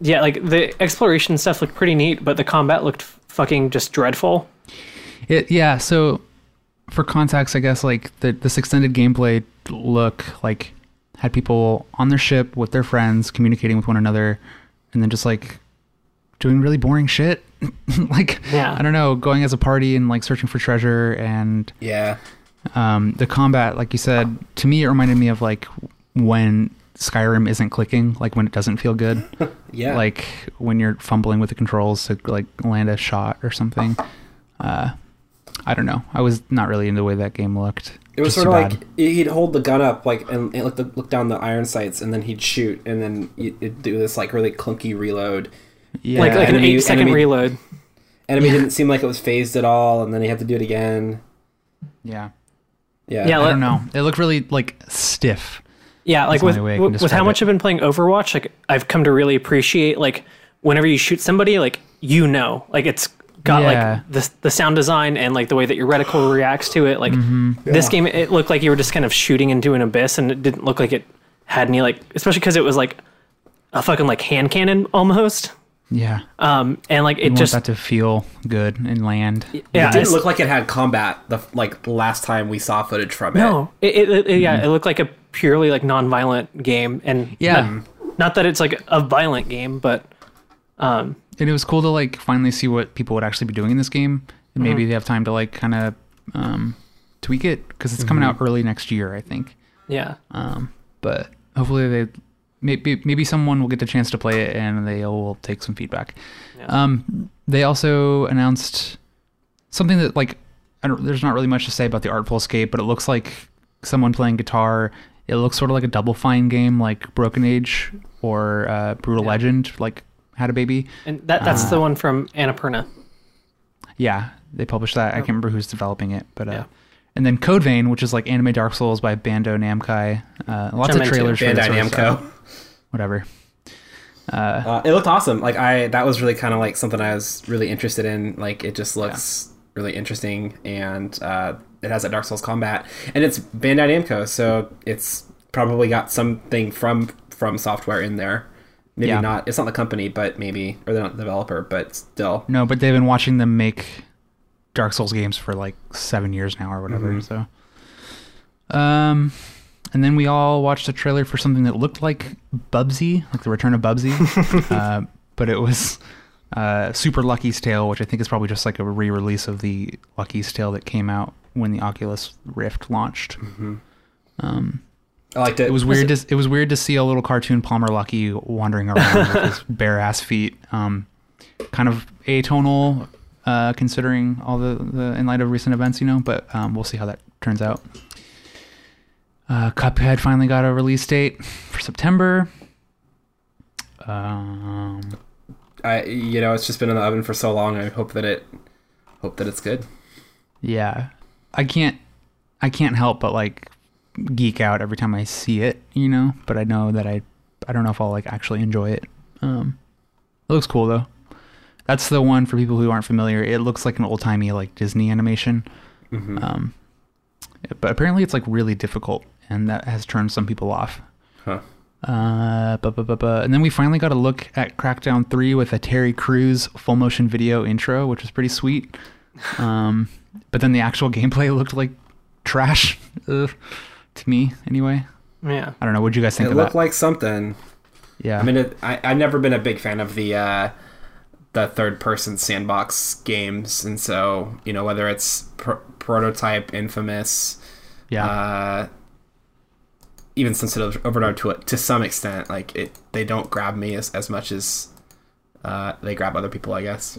yeah, 0.00 0.20
like 0.20 0.44
the 0.44 0.74
exploration 0.82 1.38
stuff 1.38 1.60
looked 1.62 1.76
pretty 1.76 1.94
neat, 1.94 2.24
but 2.24 2.36
the 2.36 2.42
combat 2.44 2.82
looked 2.82 3.02
f- 3.02 3.20
fucking 3.28 3.70
just 3.70 3.92
dreadful. 3.92 4.48
It 5.28 5.48
yeah, 5.50 5.78
so 5.78 6.20
for 6.90 7.04
context, 7.04 7.56
I 7.56 7.60
guess 7.60 7.82
like 7.84 8.18
the 8.20 8.32
this 8.32 8.58
extended 8.58 8.92
gameplay 8.94 9.42
look 9.70 10.24
like 10.42 10.72
had 11.18 11.32
people 11.32 11.86
on 11.94 12.08
their 12.10 12.18
ship 12.18 12.56
with 12.56 12.72
their 12.72 12.82
friends 12.84 13.30
communicating 13.30 13.76
with 13.76 13.86
one 13.88 13.96
another 13.96 14.38
and 14.92 15.02
then 15.02 15.10
just 15.10 15.24
like 15.24 15.58
doing 16.38 16.60
really 16.60 16.76
boring 16.76 17.06
shit. 17.06 17.42
like 18.10 18.40
Yeah. 18.52 18.74
I 18.78 18.82
don't 18.82 18.92
know, 18.92 19.14
going 19.14 19.42
as 19.44 19.52
a 19.52 19.56
party 19.58 19.96
and 19.96 20.08
like 20.08 20.22
searching 20.24 20.46
for 20.46 20.58
treasure 20.58 21.14
and 21.14 21.72
Yeah. 21.80 22.18
um 22.74 23.12
the 23.12 23.26
combat 23.26 23.76
like 23.76 23.92
you 23.92 23.98
said 23.98 24.36
to 24.56 24.66
me 24.66 24.82
it 24.82 24.88
reminded 24.88 25.16
me 25.16 25.28
of 25.28 25.40
like 25.40 25.66
when 26.14 26.70
Skyrim 26.96 27.46
isn't 27.48 27.70
clicking, 27.70 28.16
like 28.20 28.36
when 28.36 28.46
it 28.46 28.52
doesn't 28.52 28.78
feel 28.78 28.94
good. 28.94 29.22
Yeah. 29.72 29.94
like 29.96 30.24
when 30.56 30.80
you're 30.80 30.94
fumbling 30.94 31.38
with 31.40 31.50
the 31.50 31.54
controls 31.54 32.06
to 32.06 32.18
like 32.26 32.46
land 32.64 32.88
a 32.88 32.96
shot 32.96 33.36
or 33.42 33.50
something. 33.50 33.94
Uh, 34.58 34.92
I 35.66 35.74
don't 35.74 35.86
know. 35.86 36.02
I 36.14 36.20
was 36.20 36.42
not 36.50 36.68
really 36.68 36.88
into 36.88 37.00
the 37.00 37.04
way 37.04 37.14
that 37.16 37.34
game 37.34 37.58
looked. 37.58 37.98
It 38.16 38.22
was 38.22 38.34
Just 38.34 38.44
sort 38.44 38.56
of 38.56 38.70
like 38.72 38.80
bad. 38.80 38.88
he'd 38.96 39.26
hold 39.26 39.52
the 39.52 39.60
gun 39.60 39.82
up, 39.82 40.06
like, 40.06 40.22
and, 40.30 40.54
and 40.54 40.64
look, 40.64 40.76
the, 40.76 40.90
look 40.94 41.10
down 41.10 41.28
the 41.28 41.36
iron 41.36 41.64
sights, 41.66 42.00
and 42.00 42.14
then 42.14 42.22
he'd 42.22 42.40
shoot, 42.40 42.80
and 42.86 43.02
then 43.02 43.28
it'd 43.36 43.82
do 43.82 43.98
this 43.98 44.16
like 44.16 44.32
really 44.32 44.50
clunky 44.52 44.96
reload. 44.98 45.50
yeah, 46.02 46.20
like 46.20 46.34
like 46.34 46.48
an 46.48 46.56
eight 46.56 46.80
second 46.80 47.02
enemy- 47.02 47.14
reload. 47.14 47.58
Enemy 48.28 48.50
didn't 48.50 48.70
seem 48.70 48.88
like 48.88 49.02
it 49.02 49.06
was 49.06 49.18
phased 49.20 49.54
at 49.56 49.64
all, 49.64 50.02
and 50.02 50.14
then 50.14 50.22
he 50.22 50.28
had 50.28 50.38
to 50.38 50.44
do 50.44 50.54
it 50.56 50.62
again. 50.62 51.20
yeah. 52.04 52.30
Yeah. 53.08 53.28
Yeah, 53.28 53.38
I 53.38 53.42
like- 53.42 53.50
don't 53.50 53.60
know. 53.60 53.80
It 53.94 54.02
looked 54.02 54.18
really 54.18 54.40
like 54.50 54.82
stiff. 54.88 55.62
Yeah, 56.04 56.26
like 56.26 56.40
That's 56.40 56.44
with 56.44 56.58
only 56.58 56.66
way 56.66 56.74
I 56.74 56.76
can 56.78 56.92
with, 56.92 57.02
with 57.02 57.12
how 57.12 57.22
much 57.24 57.40
it. 57.40 57.44
I've 57.44 57.48
been 57.48 57.58
playing 57.58 57.78
Overwatch, 57.80 58.34
like 58.34 58.52
I've 58.68 58.88
come 58.88 59.04
to 59.04 59.12
really 59.12 59.34
appreciate 59.34 59.98
like 59.98 60.24
whenever 60.62 60.86
you 60.86 60.98
shoot 60.98 61.20
somebody, 61.20 61.58
like 61.58 61.80
you 62.00 62.26
know, 62.26 62.64
like 62.68 62.86
it's 62.86 63.08
got 63.46 63.62
Yeah. 63.62 63.92
like 63.94 64.10
the 64.10 64.30
the 64.42 64.50
sound 64.50 64.76
design 64.76 65.16
and 65.16 65.32
like 65.34 65.48
the 65.48 65.54
way 65.56 65.64
that 65.66 65.76
your 65.76 65.86
reticle 65.86 66.32
reacts 66.34 66.68
to 66.70 66.86
it. 66.86 67.00
Like 67.00 67.12
Mm-hmm. 67.12 67.52
this 67.64 67.88
game, 67.88 68.06
it 68.06 68.30
looked 68.30 68.50
like 68.50 68.62
you 68.62 68.70
were 68.70 68.76
just 68.76 68.92
kind 68.92 69.04
of 69.04 69.12
shooting 69.12 69.50
into 69.50 69.74
an 69.74 69.80
abyss, 69.82 70.18
and 70.18 70.30
it 70.30 70.42
didn't 70.42 70.64
look 70.64 70.80
like 70.80 70.92
it 70.92 71.04
had 71.46 71.68
any 71.68 71.80
like, 71.82 72.00
especially 72.14 72.40
because 72.40 72.56
it 72.56 72.64
was 72.64 72.76
like 72.76 72.96
a 73.72 73.80
fucking 73.82 74.06
like 74.06 74.20
hand 74.20 74.50
cannon 74.50 74.86
almost. 74.92 75.52
Yeah. 75.88 76.22
Um, 76.40 76.78
and 76.90 77.04
like 77.04 77.18
You 77.18 77.24
it 77.26 77.28
want 77.30 77.38
just 77.38 77.52
that 77.52 77.64
to 77.66 77.76
feel 77.76 78.26
good 78.48 78.80
and 78.80 79.06
land. 79.06 79.46
yeah, 79.72 79.88
it 79.88 79.92
didn't 79.92 80.10
look 80.10 80.24
like 80.24 80.40
it 80.40 80.48
had 80.48 80.66
combat. 80.66 81.18
The 81.28 81.38
like 81.54 81.86
last 81.86 82.24
time 82.24 82.48
we 82.48 82.58
saw 82.58 82.82
footage 82.82 83.12
from 83.12 83.36
it. 83.36 83.38
no, 83.38 83.70
it, 83.80 83.94
it, 83.94 84.26
it- 84.26 84.40
yeah, 84.40 84.64
it 84.64 84.68
looked 84.68 84.84
like 84.86 84.98
a 84.98 85.08
purely 85.30 85.70
like 85.70 85.84
non-violent 85.84 86.60
game, 86.62 87.00
and 87.04 87.26
Mm-hmm. 87.26 87.34
Yeah. 87.38 87.60
not, 87.70 88.18
not 88.18 88.34
that 88.34 88.46
it's 88.46 88.58
like 88.58 88.82
a 88.88 89.00
violent 89.00 89.48
game, 89.48 89.78
but 89.78 90.04
um, 90.78 91.16
And 91.38 91.48
it 91.48 91.52
was 91.52 91.64
cool 91.64 91.82
to 91.82 91.88
like 91.88 92.16
finally 92.16 92.50
see 92.50 92.68
what 92.68 92.94
people 92.94 93.14
would 93.14 93.24
actually 93.24 93.46
be 93.46 93.54
doing 93.54 93.70
in 93.70 93.76
this 93.76 93.88
game, 93.88 94.26
and 94.54 94.62
maybe 94.64 94.82
Mm-hmm. 94.82 94.88
they 94.88 94.94
have 94.94 95.04
time 95.04 95.24
to 95.24 95.32
like 95.32 95.52
kind 95.52 95.74
of 95.74 95.94
um, 96.34 96.76
tweak 97.20 97.44
it 97.44 97.66
because 97.68 97.92
it's 97.94 98.04
coming 98.04 98.24
out 98.24 98.36
early 98.40 98.62
next 98.62 98.90
year, 98.90 99.14
I 99.14 99.20
think. 99.20 99.56
yeah. 99.88 100.14
Um, 100.32 100.72
but 101.00 101.28
hopefully 101.56 101.88
they 101.88 102.10
maybe 102.62 103.00
maybe 103.04 103.24
someone 103.24 103.60
will 103.60 103.68
get 103.68 103.78
the 103.78 103.86
chance 103.86 104.10
to 104.10 104.18
play 104.18 104.42
it 104.42 104.56
and 104.56 104.86
they 104.88 105.04
will 105.06 105.36
take 105.42 105.62
some 105.62 105.74
feedback. 105.74 106.14
Yeah. 106.58 106.66
Um, 106.66 107.30
they 107.46 107.62
also 107.62 108.26
announced 108.26 108.98
something 109.70 109.98
that 109.98 110.16
like 110.16 110.36
I 110.82 110.88
don't, 110.88 111.04
there's 111.04 111.22
not 111.22 111.34
really 111.34 111.46
much 111.46 111.64
to 111.66 111.70
say 111.70 111.86
about 111.86 112.02
the 112.02 112.10
Artful 112.10 112.36
Escape, 112.38 112.70
but 112.70 112.80
it 112.80 112.84
looks 112.84 113.06
like 113.08 113.32
someone 113.82 114.12
playing 114.12 114.36
guitar. 114.36 114.90
It 115.28 115.36
looks 115.36 115.56
sort 115.58 115.70
of 115.70 115.74
like 115.74 115.84
a 115.84 115.88
Double 115.88 116.14
Fine 116.14 116.48
game, 116.48 116.80
like 116.80 117.14
Broken 117.14 117.44
Age 117.44 117.92
or 118.22 118.68
uh, 118.68 118.94
Brutal 118.96 119.24
Yeah. 119.24 119.30
Legend, 119.30 119.72
like 119.80 120.02
had 120.36 120.48
a 120.50 120.52
baby. 120.52 120.86
And 121.04 121.20
that 121.26 121.44
that's 121.44 121.64
Uh, 121.64 121.70
the 121.70 121.80
one 121.80 121.94
from 121.96 122.28
Annapurna. 122.28 122.86
Yeah, 123.96 124.30
they 124.52 124.64
published 124.64 124.94
that. 124.94 125.12
I 125.14 125.18
can't 125.18 125.28
remember 125.28 125.50
who's 125.50 125.66
developing 125.66 126.10
it, 126.12 126.26
but 126.34 126.48
uh, 126.48 126.52
Yeah. 126.52 126.64
and 127.16 127.24
then 127.26 127.38
Code 127.38 127.62
Vein, 127.62 127.88
which 127.90 128.02
is 128.02 128.12
like 128.12 128.28
anime 128.30 128.52
Dark 128.52 128.74
Souls 128.74 129.00
by 129.00 129.16
Bandai 129.16 129.58
Namco. 129.58 130.22
Uh, 130.46 130.70
lots 130.76 130.94
I'm 130.94 131.02
of 131.02 131.08
trailers 131.08 131.38
for 131.38 131.46
Bandai 131.46 131.66
sort 131.66 131.78
of 131.78 131.88
stuff. 131.88 132.20
Namco. 132.20 132.30
Whatever. 132.90 133.24
Uh, 134.32 134.82
it 134.84 134.92
looked 134.92 135.06
awesome. 135.06 135.40
Like 135.40 135.56
I, 135.56 135.86
that 135.88 136.04
was 136.04 136.20
really 136.20 136.34
kind 136.34 136.52
of 136.52 136.58
like 136.60 136.76
something 136.76 137.00
I 137.00 137.14
was 137.14 137.42
really 137.48 137.68
interested 137.68 138.04
in. 138.04 138.34
Like 138.36 138.64
it 138.64 138.74
just 138.74 138.96
looks 138.96 139.50
really 139.74 139.94
interesting, 139.94 140.58
and 140.64 141.16
uh, 141.22 141.54
it 141.82 141.90
has 141.90 142.02
that 142.02 142.10
Dark 142.10 142.24
Souls 142.24 142.40
combat, 142.42 142.86
and 143.14 143.22
it's 143.22 143.38
Bandai 143.38 143.88
Namco, 144.02 144.26
so 144.28 144.74
it's 144.84 145.24
probably 145.52 145.88
got 145.88 146.10
something 146.10 146.70
from 146.72 147.06
FromSoftware 147.30 148.04
in 148.04 148.16
there. 148.16 148.46
Maybe 148.96 149.08
Yeah. 149.08 149.20
not. 149.20 149.46
It's 149.46 149.58
not 149.58 149.64
the 149.64 149.72
company, 149.72 150.08
but 150.08 150.38
maybe, 150.38 150.78
or 150.86 150.92
they're 150.94 151.02
not 151.02 151.16
the 151.16 151.22
developer, 151.24 151.60
but 151.62 151.94
still. 151.94 152.44
No, 152.48 152.64
but 152.64 152.80
they've 152.80 152.94
been 152.94 153.04
watching 153.06 153.36
them 153.38 153.56
make 153.56 154.04
Dark 154.74 154.92
Souls 154.94 155.12
games 155.12 155.36
for 155.36 155.52
like 155.54 155.74
seven 155.92 156.32
years 156.32 156.58
now 156.58 156.72
or 156.72 156.80
whatever. 156.82 157.12
Mhm. 157.12 157.22
So, 157.22 157.46
um, 158.76 159.32
and 159.92 160.02
then 160.02 160.16
we 160.16 160.26
all 160.26 160.62
watched 160.62 160.88
a 160.88 160.92
trailer 160.92 161.24
for 161.24 161.36
something 161.36 161.64
that 161.64 161.76
looked 161.76 162.02
like 162.02 162.36
Bubsy, 162.72 163.24
like 163.32 163.42
the 163.42 163.50
Return 163.50 163.74
of 163.74 163.80
Bubsy, 163.80 164.12
uh, 164.70 165.02
but 165.36 165.48
it 165.48 165.60
was 165.60 165.98
uh, 166.56 166.92
Super 166.92 167.22
Lucky's 167.22 167.60
Tale, 167.60 167.88
which 167.88 168.00
I 168.00 168.04
think 168.04 168.20
is 168.20 168.28
probably 168.28 168.48
just 168.48 168.64
like 168.66 168.78
a 168.78 168.84
re-release 168.84 169.46
of 169.48 169.60
the 169.60 169.94
Lucky's 170.16 170.52
Tale 170.52 170.72
that 170.72 170.84
came 170.84 171.08
out 171.10 171.34
when 171.54 171.72
the 171.72 171.80
Oculus 171.80 172.34
Rift 172.44 172.90
launched. 172.90 173.36
Um, 174.40 174.82
I 175.36 175.40
liked 175.40 175.60
it. 175.60 175.66
it 175.66 175.72
was 175.72 175.84
weird. 175.84 176.08
To, 176.08 176.26
it 176.28 176.34
was 176.34 176.48
weird 176.48 176.70
to 176.70 176.76
see 176.76 176.96
a 176.96 177.04
little 177.04 177.22
cartoon 177.22 177.60
Palmer 177.60 177.88
Luckey 177.88 178.32
wandering 178.46 178.88
around 178.88 179.16
with 179.16 179.42
his 179.44 179.64
bare 179.68 180.00
ass 180.00 180.20
feet. 180.20 180.56
Um, 180.72 181.06
kind 181.72 181.88
of 181.88 182.06
atonal, 182.26 183.08
uh, 183.44 183.74
considering 183.74 184.40
all 184.44 184.58
the, 184.58 184.76
the 184.76 185.14
in 185.18 185.26
light 185.26 185.40
of 185.42 185.50
recent 185.50 185.74
events, 185.74 186.00
you 186.00 186.06
know. 186.06 186.20
But 186.20 186.52
um, 186.54 186.74
we'll 186.74 186.84
see 186.84 186.96
how 186.96 187.04
that 187.06 187.20
turns 187.42 187.60
out. 187.60 187.82
Uh, 189.48 189.70
Cuphead 189.72 190.18
finally 190.20 190.46
got 190.46 190.64
a 190.64 190.72
release 190.72 191.06
date 191.06 191.44
for 191.44 191.80
September. 191.80 192.48
Um, 194.06 195.18
I, 195.84 196.04
you 196.04 196.40
know, 196.40 196.54
it's 196.54 196.66
just 196.66 196.80
been 196.80 196.88
in 196.88 196.96
the 196.96 197.02
oven 197.02 197.22
for 197.22 197.34
so 197.34 197.52
long. 197.52 197.76
I 197.76 197.88
hope 197.90 198.12
that 198.14 198.24
it, 198.24 198.44
hope 199.20 199.36
that 199.36 199.46
it's 199.46 199.60
good. 199.60 199.84
yeah, 200.62 201.10
I 201.54 201.64
can't, 201.64 201.98
I 202.62 202.70
can't 202.70 202.96
help 202.96 203.20
but 203.20 203.32
like 203.32 203.70
geek 204.34 204.60
out 204.60 204.80
every 204.80 204.96
time 204.96 205.14
I 205.14 205.24
see 205.24 205.60
it, 205.62 205.82
you 205.92 206.08
know. 206.08 206.34
But 206.46 206.56
I 206.58 206.64
know 206.64 206.90
that 206.92 207.06
I, 207.06 207.22
I 207.68 207.72
don't 207.72 207.84
know 207.84 207.90
if 207.90 208.00
I'll 208.00 208.10
like 208.10 208.26
actually 208.26 208.62
enjoy 208.62 208.90
it. 208.92 209.04
Um, 209.42 209.78
it 210.48 210.52
looks 210.52 210.66
cool 210.66 210.86
though. 210.86 211.06
That's 211.86 212.08
the 212.08 212.20
one 212.22 212.46
for 212.46 212.56
people 212.56 212.78
who 212.78 212.90
aren't 212.90 213.04
familiar. 213.04 213.42
It 213.44 213.60
looks 213.60 213.84
like 213.84 213.98
an 213.98 214.04
old 214.04 214.20
timey 214.20 214.50
like 214.52 214.74
Disney 214.74 215.10
animation. 215.10 215.64
Mhm. 216.12 216.42
Um, 216.42 216.74
but 217.80 217.90
apparently 217.90 218.22
it's 218.22 218.34
like 218.34 218.42
really 218.46 218.74
difficult, 218.74 219.24
and 219.48 219.68
that 219.68 219.84
has 219.84 220.04
turned 220.06 220.32
some 220.32 220.46
people 220.46 220.70
off. 220.70 221.00
Huh. 221.44 221.60
Uh, 222.04 222.76
bu- 222.76 222.90
bu- 222.92 223.02
bu- 223.04 223.16
bu- 223.16 223.26
and 223.26 223.52
then 223.52 223.60
we 223.60 223.70
finally 223.70 223.98
got 223.98 224.12
a 224.12 224.16
look 224.16 224.48
at 224.54 224.76
Crackdown 224.76 225.28
3 225.28 225.54
with 225.54 225.72
a 225.72 225.78
Terry 225.78 226.12
Crews 226.12 226.66
full 226.76 226.94
motion 226.96 227.28
video 227.28 227.64
intro, 227.64 228.06
which 228.06 228.22
was 228.22 228.30
pretty 228.30 228.48
sweet. 228.48 228.96
Um, 229.58 230.08
but 230.50 230.62
then 230.62 230.72
the 230.72 230.80
actual 230.80 231.10
gameplay 231.10 231.54
looked 231.54 231.74
like 231.74 231.90
trash 232.44 232.98
to 234.16 234.30
me, 234.30 234.52
anyway. 234.66 235.06
Yeah. 235.42 235.72
I 235.80 235.84
don't 235.84 235.94
know. 235.94 236.00
What'd 236.00 236.16
you 236.16 236.22
guys 236.22 236.36
think 236.36 236.48
It 236.48 236.50
of 236.52 236.56
looked 236.56 236.72
that? 236.72 236.78
like 236.78 236.92
something. 236.92 237.54
yeah. 238.20 238.40
I 238.40 238.42
mean, 238.42 238.56
it, 238.56 238.76
I 238.82 239.00
I've 239.04 239.16
never 239.16 239.38
been 239.38 239.52
a 239.52 239.58
big 239.58 239.78
fan 239.78 240.00
of 240.00 240.14
the 240.14 240.34
uh, 240.34 240.70
the 241.52 241.68
third 241.68 242.00
person 242.00 242.36
sandbox 242.38 243.14
games, 243.24 243.84
and 243.84 244.00
so 244.00 244.56
you 244.64 244.72
know 244.72 244.84
whether 244.84 245.08
it's 245.08 245.42
pr- 245.56 245.82
prototype, 245.98 246.74
infamous, 246.74 247.58
yeah. 248.10 248.26
uh, 248.26 248.88
even 250.34 250.54
Sunset 250.54 250.96
Overdrive 251.04 251.36
to 251.36 251.50
it 251.50 251.66
to 251.68 251.76
some 251.76 252.02
extent, 252.02 252.48
like 252.50 252.74
it, 252.76 252.92
they 253.12 253.24
don't 253.24 253.48
grab 253.50 253.76
me 253.76 253.94
as, 253.94 254.10
as 254.14 254.28
much 254.28 254.50
as 254.52 254.88
uh, 255.64 255.94
they 256.02 256.14
grab 256.14 256.36
other 256.36 256.48
people. 256.48 256.74
I 256.74 256.82
guess. 256.82 257.18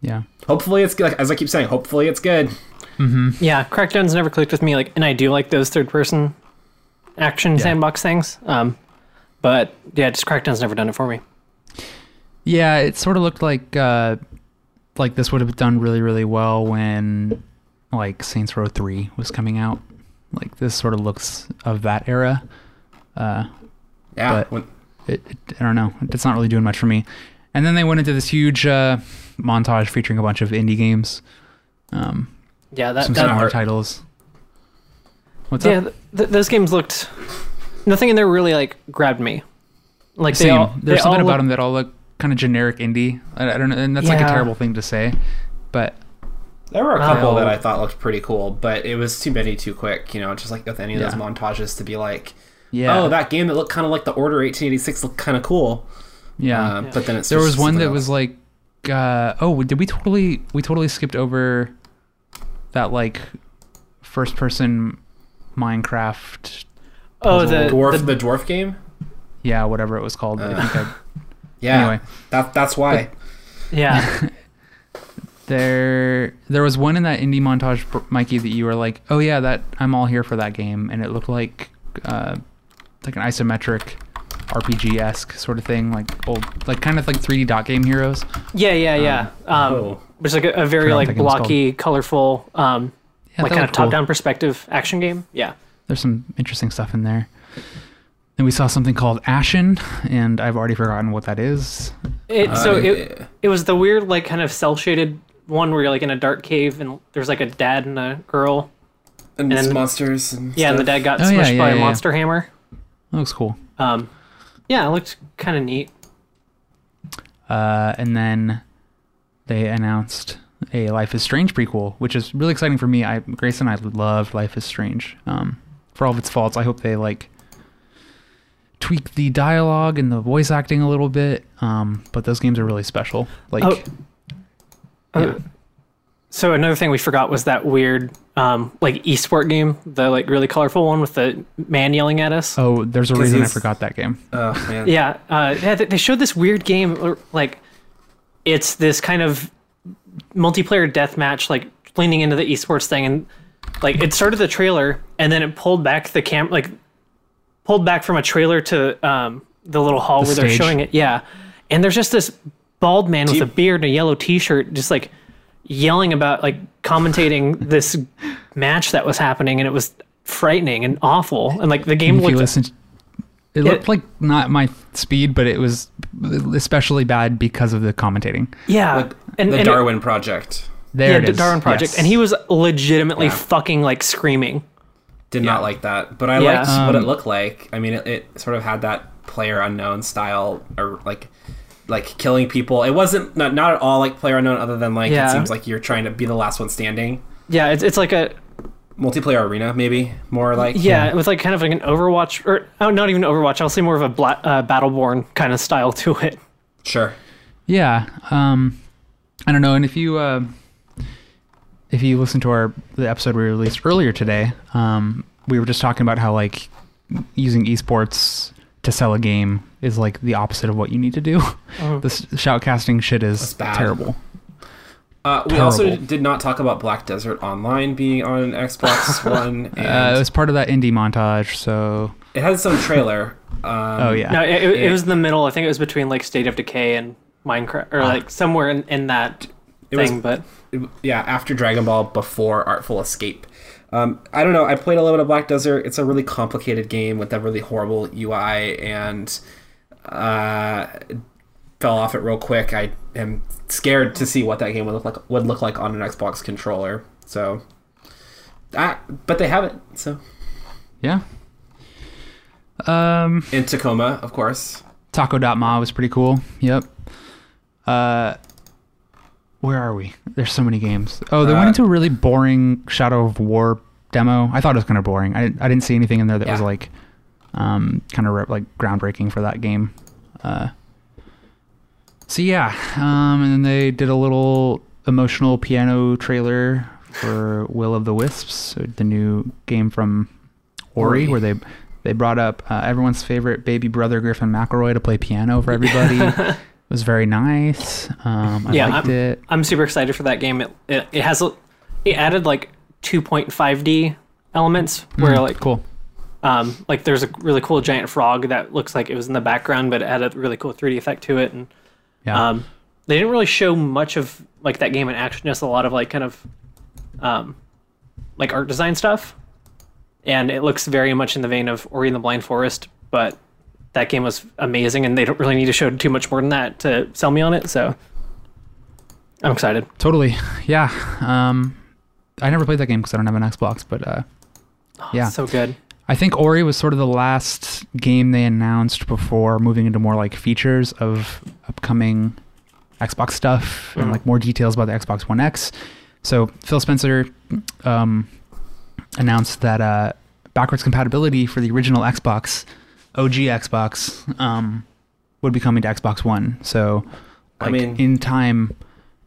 Yeah. 0.00 0.22
Hopefully, 0.46 0.82
it's 0.82 0.94
good. 0.94 1.14
As 1.14 1.30
I 1.30 1.34
keep 1.34 1.48
saying, 1.48 1.68
hopefully 1.68 2.08
it's 2.08 2.20
good. 2.20 2.50
Yeah, 2.98 3.64
Crackdown's 3.64 4.12
never 4.14 4.28
clicked 4.28 4.50
with 4.50 4.60
me. 4.62 4.74
Like, 4.74 4.90
and 4.96 5.04
I 5.04 5.12
do 5.12 5.30
like 5.30 5.50
those 5.50 5.70
third-person 5.70 6.34
action 7.16 7.56
sandbox 7.58 8.02
things. 8.02 8.38
Um, 8.44 8.76
but 9.40 9.72
yeah, 9.94 10.10
just 10.10 10.26
Crackdown's 10.26 10.60
never 10.60 10.74
done 10.74 10.88
it 10.88 10.94
for 10.96 11.06
me. 11.06 11.20
Yeah, 12.44 12.78
it 12.78 12.96
sort 12.96 13.16
of 13.16 13.22
looked 13.22 13.40
like 13.42 13.76
uh, 13.76 14.16
like 14.96 15.14
this 15.14 15.30
would 15.30 15.40
have 15.42 15.54
done 15.54 15.78
really, 15.80 16.00
really 16.00 16.24
well 16.24 16.66
when 16.66 17.42
like 17.92 18.22
Saints 18.24 18.56
Row 18.56 18.66
Three 18.66 19.10
was 19.16 19.30
coming 19.30 19.58
out. 19.58 19.80
Like 20.32 20.56
this 20.56 20.74
sort 20.74 20.92
of 20.94 21.00
looks 21.00 21.46
of 21.64 21.82
that 21.82 22.08
era. 22.08 22.42
Uh, 23.16 23.44
Yeah. 24.16 24.32
But- 24.32 24.50
when, 24.50 24.62
it, 25.06 25.22
it, 25.30 25.38
I 25.60 25.64
don't 25.64 25.74
know. 25.76 25.92
It's 26.02 26.24
not 26.24 26.34
really 26.34 26.48
doing 26.48 26.64
much 26.64 26.78
for 26.78 26.86
me. 26.86 27.04
And 27.54 27.64
then 27.64 27.74
they 27.76 27.84
went 27.84 27.98
into 28.00 28.12
this 28.12 28.28
huge 28.28 28.66
uh, 28.66 28.98
montage 29.38 29.88
featuring 29.88 30.18
a 30.18 30.22
bunch 30.22 30.40
of 30.42 30.50
indie 30.50 30.76
games, 30.76 31.22
um, 31.92 32.28
Yeah, 32.72 32.92
that, 32.92 33.04
some 33.04 33.14
that 33.14 33.26
smaller 33.26 33.44
art- 33.44 33.52
titles. 33.52 34.02
What's 35.48 35.64
yeah, 35.64 35.78
up? 35.78 35.84
th- 35.84 35.94
th- 36.16 36.28
those 36.30 36.48
games 36.48 36.72
looked. 36.72 37.08
Nothing 37.86 38.10
in 38.10 38.16
there 38.16 38.28
really 38.28 38.52
like 38.52 38.76
grabbed 38.90 39.20
me. 39.20 39.42
Like 40.16 40.36
they 40.36 40.46
Same. 40.46 40.58
all, 40.58 40.74
There's 40.82 40.98
they 40.98 41.02
something 41.02 41.20
all 41.22 41.26
about 41.28 41.32
look- 41.34 41.38
them 41.38 41.48
that 41.48 41.58
all 41.58 41.72
look 41.72 41.94
kind 42.18 42.32
of 42.32 42.38
generic 42.38 42.78
indie. 42.78 43.20
I, 43.36 43.52
I 43.52 43.58
don't 43.58 43.70
know, 43.70 43.76
and 43.76 43.96
that's 43.96 44.08
like 44.08 44.20
a 44.20 44.26
terrible 44.28 44.54
thing 44.54 44.74
to 44.74 44.82
say, 44.82 45.12
but 45.72 45.94
there 46.70 46.84
were 46.84 46.96
a 46.96 46.98
couple 46.98 47.30
Oh. 47.30 47.34
that 47.36 47.46
I 47.46 47.56
thought 47.56 47.80
looked 47.80 47.98
pretty 47.98 48.20
cool, 48.20 48.50
but 48.50 48.84
it 48.84 48.96
was 48.96 49.20
too 49.20 49.30
many 49.30 49.56
too 49.56 49.72
quick. 49.74 50.12
You 50.14 50.20
know, 50.20 50.34
just 50.34 50.50
like 50.50 50.66
with 50.66 50.80
any 50.80 50.94
of 50.94 51.00
those 51.00 51.14
montages 51.14 51.76
to 51.78 51.84
be 51.84 51.96
like, 51.96 52.34
yeah, 52.70 53.00
oh, 53.00 53.08
that 53.08 53.30
game 53.30 53.46
that 53.46 53.54
looked 53.54 53.70
kind 53.70 53.86
of 53.86 53.90
like 53.90 54.04
the 54.04 54.10
Order 54.12 54.36
1886 54.38 55.02
looked 55.04 55.16
kind 55.16 55.36
of 55.36 55.42
cool. 55.42 55.86
yeah. 56.38 56.62
Uh, 56.78 56.82
But 56.92 57.06
then 57.06 57.16
it's 57.16 57.30
there 57.30 57.38
was 57.38 57.56
one 57.56 57.76
that 57.76 57.90
was 57.90 58.08
like, 58.10 58.36
uh, 58.88 59.34
oh, 59.40 59.62
did 59.62 59.78
we 59.78 59.86
totally 59.86 60.42
we 60.52 60.62
totally 60.62 60.88
skipped 60.88 61.16
over 61.16 61.74
that 62.72 62.92
like 62.92 63.20
first 64.02 64.36
person 64.36 64.98
Minecraft? 65.56 66.64
Oh, 67.22 67.44
the, 67.44 67.68
dwarf 67.68 67.92
the 67.92 67.98
the, 67.98 68.16
dwarf 68.16 68.46
game. 68.46 68.76
Yeah, 69.42 69.64
whatever 69.64 69.96
it 69.96 70.02
was 70.02 70.16
called. 70.16 70.40
I 70.40 70.54
think 70.60 70.76
I, 70.76 70.94
Yeah, 71.60 71.78
Anyway. 71.80 72.00
that 72.30 72.54
that's 72.54 72.76
why. 72.76 73.10
yeah. 73.72 74.28
There, 75.46 76.34
there 76.50 76.62
was 76.62 76.76
one 76.76 76.94
in 76.98 77.04
that 77.04 77.20
indie 77.20 77.40
montage, 77.40 77.82
Mikey, 78.10 78.36
that 78.36 78.48
you 78.50 78.66
were 78.66 78.74
like, 78.74 79.00
"Oh 79.08 79.18
yeah, 79.18 79.40
that 79.40 79.62
I'm 79.78 79.94
all 79.94 80.04
here 80.04 80.22
for 80.22 80.36
that 80.36 80.52
game," 80.52 80.90
and 80.90 81.02
it 81.02 81.08
looked 81.08 81.30
like, 81.30 81.70
uh, 82.04 82.36
like 83.06 83.16
an 83.16 83.22
isometric 83.22 83.94
RPG 84.48 84.98
esque 84.98 85.32
sort 85.32 85.58
of 85.58 85.64
thing, 85.64 85.92
like 85.92 86.26
old, 86.28 86.44
like 86.68 86.80
kind 86.80 86.98
of 86.98 87.06
like 87.06 87.16
3D 87.16 87.46
dot 87.46 87.64
game 87.64 87.84
heroes. 87.84 88.24
Yeah, 88.54 88.72
yeah, 88.72 88.96
yeah. 88.96 89.20
Um, 89.46 89.74
oh. 89.74 90.02
Which 90.18 90.30
is 90.30 90.34
like 90.34 90.44
a, 90.44 90.50
a 90.62 90.66
very 90.66 90.92
like 90.94 91.06
that 91.08 91.14
game 91.14 91.24
was 91.24 91.34
blocky, 91.36 91.72
colorful, 91.72 92.48
um, 92.54 92.92
Yeah, 93.36 93.42
like 93.42 93.52
kind 93.52 93.64
of 93.64 93.70
cool. 93.72 93.84
top-down 93.84 94.06
perspective 94.06 94.66
action 94.70 94.98
game. 95.00 95.26
Yeah. 95.32 95.52
There's 95.86 96.00
some 96.00 96.24
interesting 96.36 96.70
stuff 96.70 96.92
in 96.94 97.02
there. 97.04 97.28
Then 98.36 98.44
we 98.44 98.50
saw 98.52 98.66
something 98.68 98.94
called 98.94 99.20
Ashen, 99.26 99.78
and 100.08 100.40
I've 100.40 100.56
already 100.56 100.74
forgotten 100.74 101.10
what 101.10 101.24
that 101.24 101.38
is. 101.38 101.92
It, 102.28 102.54
so 102.56 102.74
Uh, 102.74 102.78
it 102.78 103.26
it 103.42 103.48
was 103.48 103.64
the 103.64 103.74
weird 103.74 104.06
like 104.08 104.24
kind 104.26 104.40
of 104.40 104.52
cel 104.52 104.76
shaded 104.76 105.18
one 105.46 105.70
where 105.72 105.82
you're 105.82 105.90
like 105.90 106.02
in 106.02 106.10
a 106.10 106.16
dark 106.16 106.42
cave 106.42 106.80
and 106.80 107.00
there's 107.12 107.28
like 107.28 107.40
a 107.40 107.46
dad 107.46 107.86
and 107.86 107.98
a 107.98 108.20
girl. 108.26 108.70
and, 109.38 109.52
and- 109.52 109.66
it's 109.66 109.72
monsters. 109.72 110.32
And 110.34 110.56
Yeah, 110.56 110.70
and 110.70 110.78
the 110.78 110.84
dad 110.84 111.00
got 111.04 111.20
Oh, 111.20 111.24
smushed 111.24 111.52
yeah, 111.52 111.58
by 111.58 111.70
a 111.70 111.74
yeah. 111.74 111.80
monster 111.80 112.12
hammer. 112.12 112.48
That 113.12 113.18
looks 113.18 113.32
cool. 113.32 113.56
Um, 113.78 114.08
yeah, 114.68 114.86
it 114.86 114.90
looked 114.90 115.16
kind 115.36 115.56
of 115.56 115.64
neat. 115.64 115.90
Uh, 117.48 117.94
and 117.98 118.16
then 118.16 118.60
they 119.46 119.66
announced 119.68 120.38
a 120.72 120.88
Life 120.90 121.14
is 121.14 121.22
Strange 121.22 121.54
prequel, 121.54 121.94
which 121.98 122.14
is 122.14 122.34
really 122.34 122.52
exciting 122.52 122.76
for 122.78 122.86
me. 122.86 123.04
I 123.04 123.20
Grace 123.20 123.60
and 123.60 123.70
I 123.70 123.76
love 123.76 124.34
Life 124.34 124.56
is 124.56 124.64
Strange. 124.64 125.16
Um, 125.26 125.60
for 125.94 126.06
all 126.06 126.12
of 126.12 126.18
its 126.18 126.28
faults, 126.28 126.56
I 126.56 126.62
hope 126.62 126.80
they 126.80 126.96
like 126.96 127.30
tweak 128.80 129.14
the 129.14 129.30
dialogue 129.30 129.98
and 129.98 130.12
the 130.12 130.20
voice 130.20 130.50
acting 130.50 130.80
a 130.82 130.88
little 130.88 131.08
bit. 131.08 131.44
Um, 131.60 132.04
but 132.12 132.24
those 132.24 132.38
games 132.40 132.58
are 132.58 132.64
really 132.64 132.82
special. 132.82 133.26
Like, 133.50 133.64
Oh. 133.64 133.82
yeah. 135.16 135.20
Uh, 135.22 135.38
So 136.30 136.52
another 136.52 136.74
thing 136.76 136.90
we 136.90 136.98
forgot 136.98 137.30
was 137.30 137.44
that 137.44 137.64
weird 137.64 138.12
um, 138.38 138.72
like 138.80 139.02
esport 139.04 139.48
game, 139.48 139.76
the 139.86 140.08
like 140.10 140.28
really 140.30 140.46
colorful 140.46 140.86
one 140.86 141.00
with 141.00 141.14
the 141.14 141.44
man 141.56 141.92
yelling 141.94 142.20
at 142.20 142.32
us. 142.32 142.58
oh, 142.58 142.84
there's 142.84 143.10
a 143.10 143.14
reason 143.16 143.42
I 143.42 143.46
forgot 143.46 143.80
that 143.80 143.96
game. 143.96 144.18
Oh 144.32 144.52
man. 144.68 144.86
Yeah, 144.98 145.18
uh, 145.28 145.56
yeah. 145.60 145.74
they- 145.74 145.84
They 145.86 145.96
showed 145.96 146.18
this 146.18 146.36
weird 146.36 146.64
game, 146.64 147.16
like 147.32 147.58
it's 148.44 148.76
this 148.76 149.00
kind 149.00 149.22
of 149.22 149.50
multiplayer 150.34 150.90
deathmatch, 150.90 151.50
like 151.50 151.66
leaning 151.96 152.20
into 152.20 152.36
the 152.36 152.44
esports 152.44 152.86
thing, 152.86 153.06
and 153.06 153.26
like 153.82 154.02
it 154.02 154.12
started 154.14 154.36
the 154.36 154.48
trailer, 154.48 155.00
and 155.18 155.30
then 155.32 155.42
it 155.42 155.56
pulled 155.56 155.82
back 155.84 156.10
the 156.10 156.22
cam, 156.22 156.48
like 156.50 156.70
pulled 157.64 157.84
back 157.84 158.04
from 158.04 158.16
a 158.16 158.22
trailer 158.22 158.60
to 158.60 159.06
um, 159.06 159.44
the 159.64 159.82
little 159.82 160.00
hall 160.00 160.22
The 160.22 160.28
where 160.28 160.34
they're 160.36 160.50
showing 160.50 160.80
it. 160.80 160.90
Yeah, 160.94 161.22
and 161.70 161.82
there's 161.82 161.94
just 161.94 162.12
this 162.12 162.30
bald 162.80 163.10
man 163.10 163.26
with 163.26 163.36
you- 163.36 163.42
a 163.42 163.46
beard 163.46 163.82
and 163.82 163.90
a 163.90 163.94
yellow 163.94 164.14
T-shirt, 164.14 164.72
just 164.72 164.90
like 164.90 165.10
yelling 165.64 166.12
about, 166.12 166.42
like 166.42 166.56
commentating 166.82 167.68
this 167.68 167.96
match 168.54 168.92
that 168.92 169.04
was 169.06 169.18
happening, 169.18 169.60
and 169.60 169.66
it 169.66 169.72
was 169.72 169.94
frightening 170.24 170.84
and 170.84 170.98
awful, 171.02 171.60
and 171.60 171.68
like 171.70 171.84
the 171.84 171.96
game 171.96 172.18
if 172.18 172.24
looked 172.24 172.36
listen, 172.36 172.64
it 173.54 173.64
Yeah. 173.64 173.72
looked 173.72 173.88
like 173.88 174.02
not 174.20 174.50
my 174.50 174.68
speed, 174.94 175.34
but 175.34 175.46
it 175.46 175.58
was 175.58 175.88
especially 176.54 177.04
bad 177.04 177.38
because 177.38 177.72
of 177.72 177.82
the 177.82 177.92
commentating. 177.92 178.46
yeah, 178.66 178.96
Like 178.96 179.14
and, 179.38 179.52
the 179.52 179.58
and 179.58 179.66
it- 179.68 179.70
Darwin 179.70 180.00
Project. 180.00 180.68
There 180.94 181.10
yeah, 181.10 181.16
it 181.18 181.26
the 181.26 181.30
is. 181.32 181.36
Darwin 181.36 181.60
Project, 181.60 181.92
Yes. 181.92 181.98
and 181.98 182.06
he 182.06 182.16
was 182.16 182.34
legitimately 182.48 183.26
Yeah. 183.26 183.32
fucking 183.32 183.82
like 183.82 184.02
screaming. 184.02 184.64
Did 185.30 185.44
Yeah. 185.44 185.52
not 185.52 185.62
like 185.62 185.82
that, 185.82 186.16
but 186.18 186.30
I 186.30 186.38
Yeah. 186.38 186.60
liked 186.62 186.70
what 186.86 186.94
it 186.94 186.98
Um, 187.02 187.04
looked 187.06 187.26
like. 187.26 187.68
I 187.72 187.78
mean, 187.78 187.92
it, 187.92 188.06
it 188.06 188.40
sort 188.40 188.56
of 188.56 188.64
had 188.64 188.80
that 188.82 189.04
player 189.26 189.60
unknown 189.60 190.02
style, 190.02 190.62
or 190.78 190.98
like 191.04 191.28
like 191.88 192.16
killing 192.18 192.48
people. 192.48 192.82
It 192.84 192.90
wasn't 192.90 193.36
not, 193.36 193.54
not 193.54 193.74
at 193.74 193.80
all 193.80 193.98
like 193.98 194.18
player 194.18 194.36
unknown, 194.38 194.58
other 194.58 194.76
than 194.76 194.94
like 194.94 195.10
Yeah. 195.10 195.28
it 195.28 195.32
seems 195.32 195.50
like 195.50 195.66
you're 195.66 195.78
trying 195.80 196.04
to 196.04 196.10
be 196.10 196.26
the 196.26 196.34
last 196.34 196.60
one 196.60 196.68
standing. 196.68 197.22
Yeah, 197.48 197.68
it's 197.70 197.82
it's 197.82 197.96
like 197.96 198.12
a 198.12 198.34
Multiplayer 198.98 199.40
arena, 199.42 199.72
maybe 199.74 200.12
more 200.30 200.56
like 200.56 200.76
yeah, 200.78 201.14
with 201.14 201.26
like 201.26 201.38
kind 201.40 201.54
of 201.54 201.62
like 201.62 201.70
an 201.72 201.80
Overwatch 201.80 202.44
or 202.44 202.66
oh, 202.80 202.90
not 202.90 203.10
even 203.10 203.22
Overwatch. 203.22 203.60
I'll 203.60 203.68
say 203.68 203.80
more 203.80 203.94
of 203.96 204.02
a 204.02 204.08
Bla- 204.08 204.40
uh, 204.42 204.62
Battleborn 204.64 205.24
kind 205.34 205.52
of 205.52 205.60
style 205.60 205.92
to 205.92 206.16
it. 206.18 206.38
Sure. 206.84 207.14
Yeah. 207.66 208.06
Um, 208.30 208.80
I 209.46 209.52
don't 209.52 209.62
know. 209.62 209.74
And 209.74 209.84
if 209.84 209.96
you 209.96 210.18
uh, 210.18 210.42
if 211.90 212.02
you 212.02 212.18
listen 212.18 212.40
to 212.42 212.50
our 212.50 212.72
the 212.96 213.08
episode 213.08 213.36
we 213.36 213.44
released 213.44 213.86
earlier 213.86 214.12
today, 214.12 214.52
um, 214.74 215.24
we 215.46 215.58
were 215.60 215.66
just 215.66 215.80
talking 215.80 216.02
about 216.02 216.18
how 216.18 216.32
like 216.32 216.68
using 217.34 217.64
esports 217.66 218.52
to 218.88 218.92
sell 218.92 219.12
a 219.14 219.18
game 219.18 219.62
is 219.82 219.98
like 219.98 220.20
the 220.22 220.34
opposite 220.34 220.70
of 220.70 220.76
what 220.76 220.90
you 220.90 220.98
need 220.98 221.14
to 221.14 221.20
do. 221.20 221.38
Mhm. 221.78 222.00
This 222.02 222.22
shoutcasting 222.26 223.02
shit 223.02 223.22
is 223.22 223.54
terrible. 223.54 224.16
Uh, 225.24 225.42
we 225.50 225.58
also 225.58 225.96
did 225.96 226.22
not 226.22 226.40
talk 226.40 226.58
about 226.58 226.80
Black 226.80 227.04
Desert 227.04 227.42
Online 227.42 227.94
being 227.94 228.24
on 228.24 228.52
Xbox 228.66 229.28
One, 229.28 229.66
and 229.76 229.86
Uh, 229.86 230.16
it 230.16 230.18
was 230.18 230.30
part 230.30 230.48
of 230.48 230.54
that 230.54 230.68
indie 230.68 230.90
montage, 230.92 231.54
so 231.56 232.12
it 232.34 232.42
has 232.42 232.54
its 232.56 232.66
own 232.66 232.78
trailer. 232.78 233.34
Um, 233.64 233.74
oh 234.00 234.12
yeah. 234.12 234.30
No, 234.30 234.42
it, 234.42 234.62
it, 234.62 234.78
Yeah. 234.84 234.92
was 234.92 235.02
in 235.02 235.08
the 235.08 235.16
middle. 235.16 235.44
I 235.44 235.50
think 235.50 235.64
it 235.64 235.68
was 235.68 235.80
between 235.80 236.08
like 236.08 236.22
State 236.22 236.46
of 236.46 236.54
Decay 236.54 236.94
and 236.94 237.16
Minecraft, 237.44 237.92
or 237.92 238.02
like 238.04 238.30
somewhere 238.30 238.70
in, 238.70 238.84
in 238.84 239.08
that 239.08 239.48
It 239.90 239.96
was- 239.96 240.10
thing. 240.10 240.20
but 240.20 240.42
it- 240.70 240.82
yeah, 241.02 241.20
after 241.22 241.54
Dragon 241.54 241.84
Ball, 241.84 242.04
before 242.04 242.62
Artful 242.68 243.00
Escape. 243.00 243.47
Um, 243.90 244.20
I 244.32 244.44
don't 244.44 244.52
know. 244.52 244.64
I 244.66 244.74
played 244.74 244.98
a 244.98 245.02
little 245.02 245.16
bit 245.16 245.22
of 245.22 245.28
Black 245.28 245.48
Desert. 245.48 245.86
It's 245.86 245.98
a 245.98 246.04
really 246.04 246.22
complicated 246.22 246.88
game 246.88 247.18
with 247.18 247.32
a 247.32 247.40
really 247.40 247.60
horrible 247.60 248.08
UI, 248.14 248.78
and 248.78 249.38
uh, 250.06 250.86
fell 251.80 251.98
off 251.98 252.14
it 252.14 252.18
real 252.18 252.38
quick. 252.38 252.72
I 252.74 252.92
am 253.14 253.42
scared 253.68 254.14
to 254.16 254.26
see 254.26 254.42
what 254.42 254.58
that 254.58 254.72
game 254.72 254.86
would 254.86 254.92
look 254.92 255.04
like 255.04 255.30
would 255.30 255.46
look 255.46 255.62
like 255.62 255.78
on 255.78 255.94
an 255.94 256.06
Xbox 256.06 256.42
controller. 256.42 257.04
So, 257.24 257.62
ah, 258.74 259.00
but 259.26 259.38
they 259.38 259.48
have 259.48 259.64
it. 259.64 259.74
So, 259.94 260.18
Yeah. 261.00 261.20
Um, 262.86 263.44
in 263.52 263.64
Tacoma, 263.64 264.20
of 264.22 264.32
course. 264.32 264.82
Tacoma 265.12 265.80
was 265.80 265.90
pretty 265.90 266.08
cool. 266.08 266.40
Yep. 266.60 266.84
Uh, 267.86 268.34
where 269.60 269.78
are 269.82 269.94
we? 269.94 270.14
There's 270.34 270.52
so 270.52 270.62
many 270.62 270.78
games. 270.78 271.20
Oh, 271.32 271.44
they 271.44 271.52
Uh, 271.52 271.56
went 271.56 271.68
into 271.68 271.84
a 271.84 271.88
really 271.88 272.08
boring 272.08 272.82
Shadow 272.88 273.24
of 273.24 273.40
War 273.40 273.80
demo. 274.12 274.50
I 274.52 274.60
thought 274.60 274.76
it 274.76 274.78
was 274.78 274.84
kind 274.84 274.98
of 274.98 275.04
boring. 275.04 275.34
I 275.34 275.42
didn't, 275.42 275.62
I 275.62 275.68
didn't 275.68 275.82
see 275.84 275.94
anything 275.94 276.20
in 276.20 276.26
there 276.28 276.38
that 276.38 276.48
was 276.48 276.60
like 276.60 276.90
um, 277.54 278.02
kind 278.12 278.28
of 278.28 278.34
re- 278.34 278.44
like 278.48 278.64
groundbreaking 278.78 279.32
for 279.32 279.40
that 279.42 279.60
game. 279.60 279.92
Uh, 280.44 280.68
so 282.26 282.42
yeah, 282.42 282.74
um, 282.96 283.42
and 283.42 283.52
then 283.52 283.62
they 283.62 283.90
did 283.90 284.08
a 284.08 284.14
little 284.14 284.80
emotional 285.06 285.56
piano 285.58 286.14
trailer 286.16 286.88
for 287.10 287.64
Will 287.70 287.94
of 287.94 288.04
the 288.04 288.12
Wisps, 288.14 288.76
the 288.96 289.04
new 289.04 289.50
game 289.66 289.88
from 289.90 290.28
Ori, 290.94 291.22
Ori. 291.22 291.28
where 291.28 291.40
they 291.40 291.54
they 292.02 292.12
brought 292.12 292.38
up 292.38 292.62
uh, 292.70 292.82
everyone's 292.84 293.22
favorite 293.22 293.64
baby 293.64 293.88
brother 293.88 294.20
Griffin 294.20 294.50
McElroy 294.50 294.92
to 294.94 295.00
play 295.00 295.16
piano 295.18 295.60
for 295.62 295.72
everybody. 295.72 296.18
it 296.90 296.94
was 296.94 297.02
very 297.02 297.26
nice. 297.26 298.08
Um, 298.24 298.66
I 298.66 298.72
Yeah, 298.72 298.86
liked 298.86 299.06
I'm- 299.08 299.10
it. 299.10 299.42
I'm 299.48 299.64
super 299.64 299.82
excited 299.84 300.14
for 300.16 300.22
that 300.24 300.40
game. 300.40 300.60
It 300.60 300.70
it, 300.88 301.06
it 301.12 301.22
has 301.22 301.42
it 302.04 302.12
added 302.16 302.46
like 302.46 302.70
2.5D 303.02 304.16
elements 304.54 305.06
where 305.16 305.36
Mm, 305.36 305.42
like 305.42 305.60
cool. 305.60 305.84
um 306.42 306.74
like 306.88 307.04
there's 307.04 307.22
a 307.22 307.28
really 307.40 307.60
cool 307.60 307.80
giant 307.80 308.08
frog 308.08 308.48
that 308.48 308.72
looks 308.72 308.94
like 308.94 309.10
it 309.10 309.14
was 309.16 309.26
in 309.28 309.32
the 309.34 309.40
background, 309.40 309.90
but 309.90 310.02
it 310.02 310.08
had 310.08 310.22
a 310.22 310.30
really 310.38 310.56
cool 310.56 310.72
3D 310.72 310.96
effect 310.96 311.22
to 311.24 311.38
it, 311.38 311.52
and 311.52 311.66
Yeah. 312.24 312.48
um 312.48 312.64
they 313.06 313.14
didn't 313.16 313.30
really 313.30 313.46
show 313.46 313.74
much 313.76 314.16
of 314.16 314.40
like 314.62 314.78
that 314.78 314.92
game 314.92 315.08
in 315.08 315.14
action, 315.14 315.46
just 315.46 315.62
a 315.62 315.66
lot 315.66 315.84
of 315.86 315.92
like 315.92 316.10
kind 316.10 316.24
of 316.24 316.46
um 317.20 317.54
like 318.36 318.52
art 318.52 318.68
design 318.68 318.94
stuff, 318.94 319.34
and 320.24 320.50
it 320.50 320.62
looks 320.62 320.86
very 320.86 321.12
much 321.14 321.36
in 321.36 321.42
the 321.42 321.48
vein 321.48 321.68
of 321.68 321.86
Ori 321.90 322.08
and 322.08 322.14
the 322.14 322.20
Blind 322.20 322.44
Forest, 322.44 322.88
but 323.10 323.36
that 323.94 324.08
game 324.08 324.22
was 324.22 324.44
amazing, 324.58 325.04
and 325.06 325.16
they 325.16 325.24
don't 325.24 325.38
really 325.40 325.54
need 325.56 325.66
to 325.66 325.72
show 325.72 325.90
too 325.90 326.10
much 326.10 326.30
more 326.30 326.40
than 326.40 326.50
that 326.50 326.78
to 326.80 327.08
sell 327.14 327.30
me 327.30 327.40
on 327.40 327.54
it. 327.54 327.68
So 327.70 327.94
I'm 329.42 329.52
excited. 329.52 329.86
Totally. 329.98 330.36
Yeah. 330.66 330.90
Um, 331.20 331.76
I 332.42 332.50
never 332.50 332.64
played 332.64 332.78
that 332.78 332.86
game 332.86 333.00
because 333.00 333.14
I 333.14 333.16
don't 333.16 333.26
have 333.26 333.34
an 333.34 333.42
Xbox, 333.42 333.84
but 333.88 334.06
uh, 334.06 334.22
yeah. 335.12 335.28
So 335.28 335.46
good. 335.46 335.74
I 336.08 336.14
think 336.14 336.38
Ori 336.38 336.62
was 336.62 336.76
sort 336.76 336.92
of 336.92 336.98
the 336.98 337.06
last 337.06 337.84
game 337.96 338.30
they 338.32 338.44
announced 338.44 339.06
before 339.06 339.58
moving 339.58 339.86
into 339.86 339.98
more 339.98 340.14
like 340.14 340.34
features 340.34 340.92
of 340.92 341.42
upcoming 341.68 342.34
Xbox 343.00 343.32
stuff 343.32 343.94
and 343.96 344.06
Mhm. 344.06 344.12
like 344.12 344.26
more 344.26 344.38
details 344.38 344.74
about 344.74 344.86
the 344.86 344.92
Xbox 344.92 345.22
One 345.22 345.38
X. 345.40 345.70
So 346.22 346.46
Phil 346.64 346.80
Spencer 346.80 347.26
um, 347.84 348.26
announced 349.18 349.60
that 349.60 349.80
uh, 349.80 350.12
backwards 350.54 350.82
compatibility 350.82 351.46
for 351.46 351.60
the 351.60 351.70
original 351.70 352.02
Xbox, 352.02 352.64
OG 353.18 353.32
Xbox, 353.34 354.38
um, 354.40 354.84
would 355.42 355.52
be 355.52 355.60
coming 355.60 355.82
to 355.82 355.88
Xbox 355.88 356.24
One. 356.24 356.56
So, 356.62 357.04
I 357.60 357.68
mean- 357.70 357.96
in 357.96 358.18
time, 358.18 358.74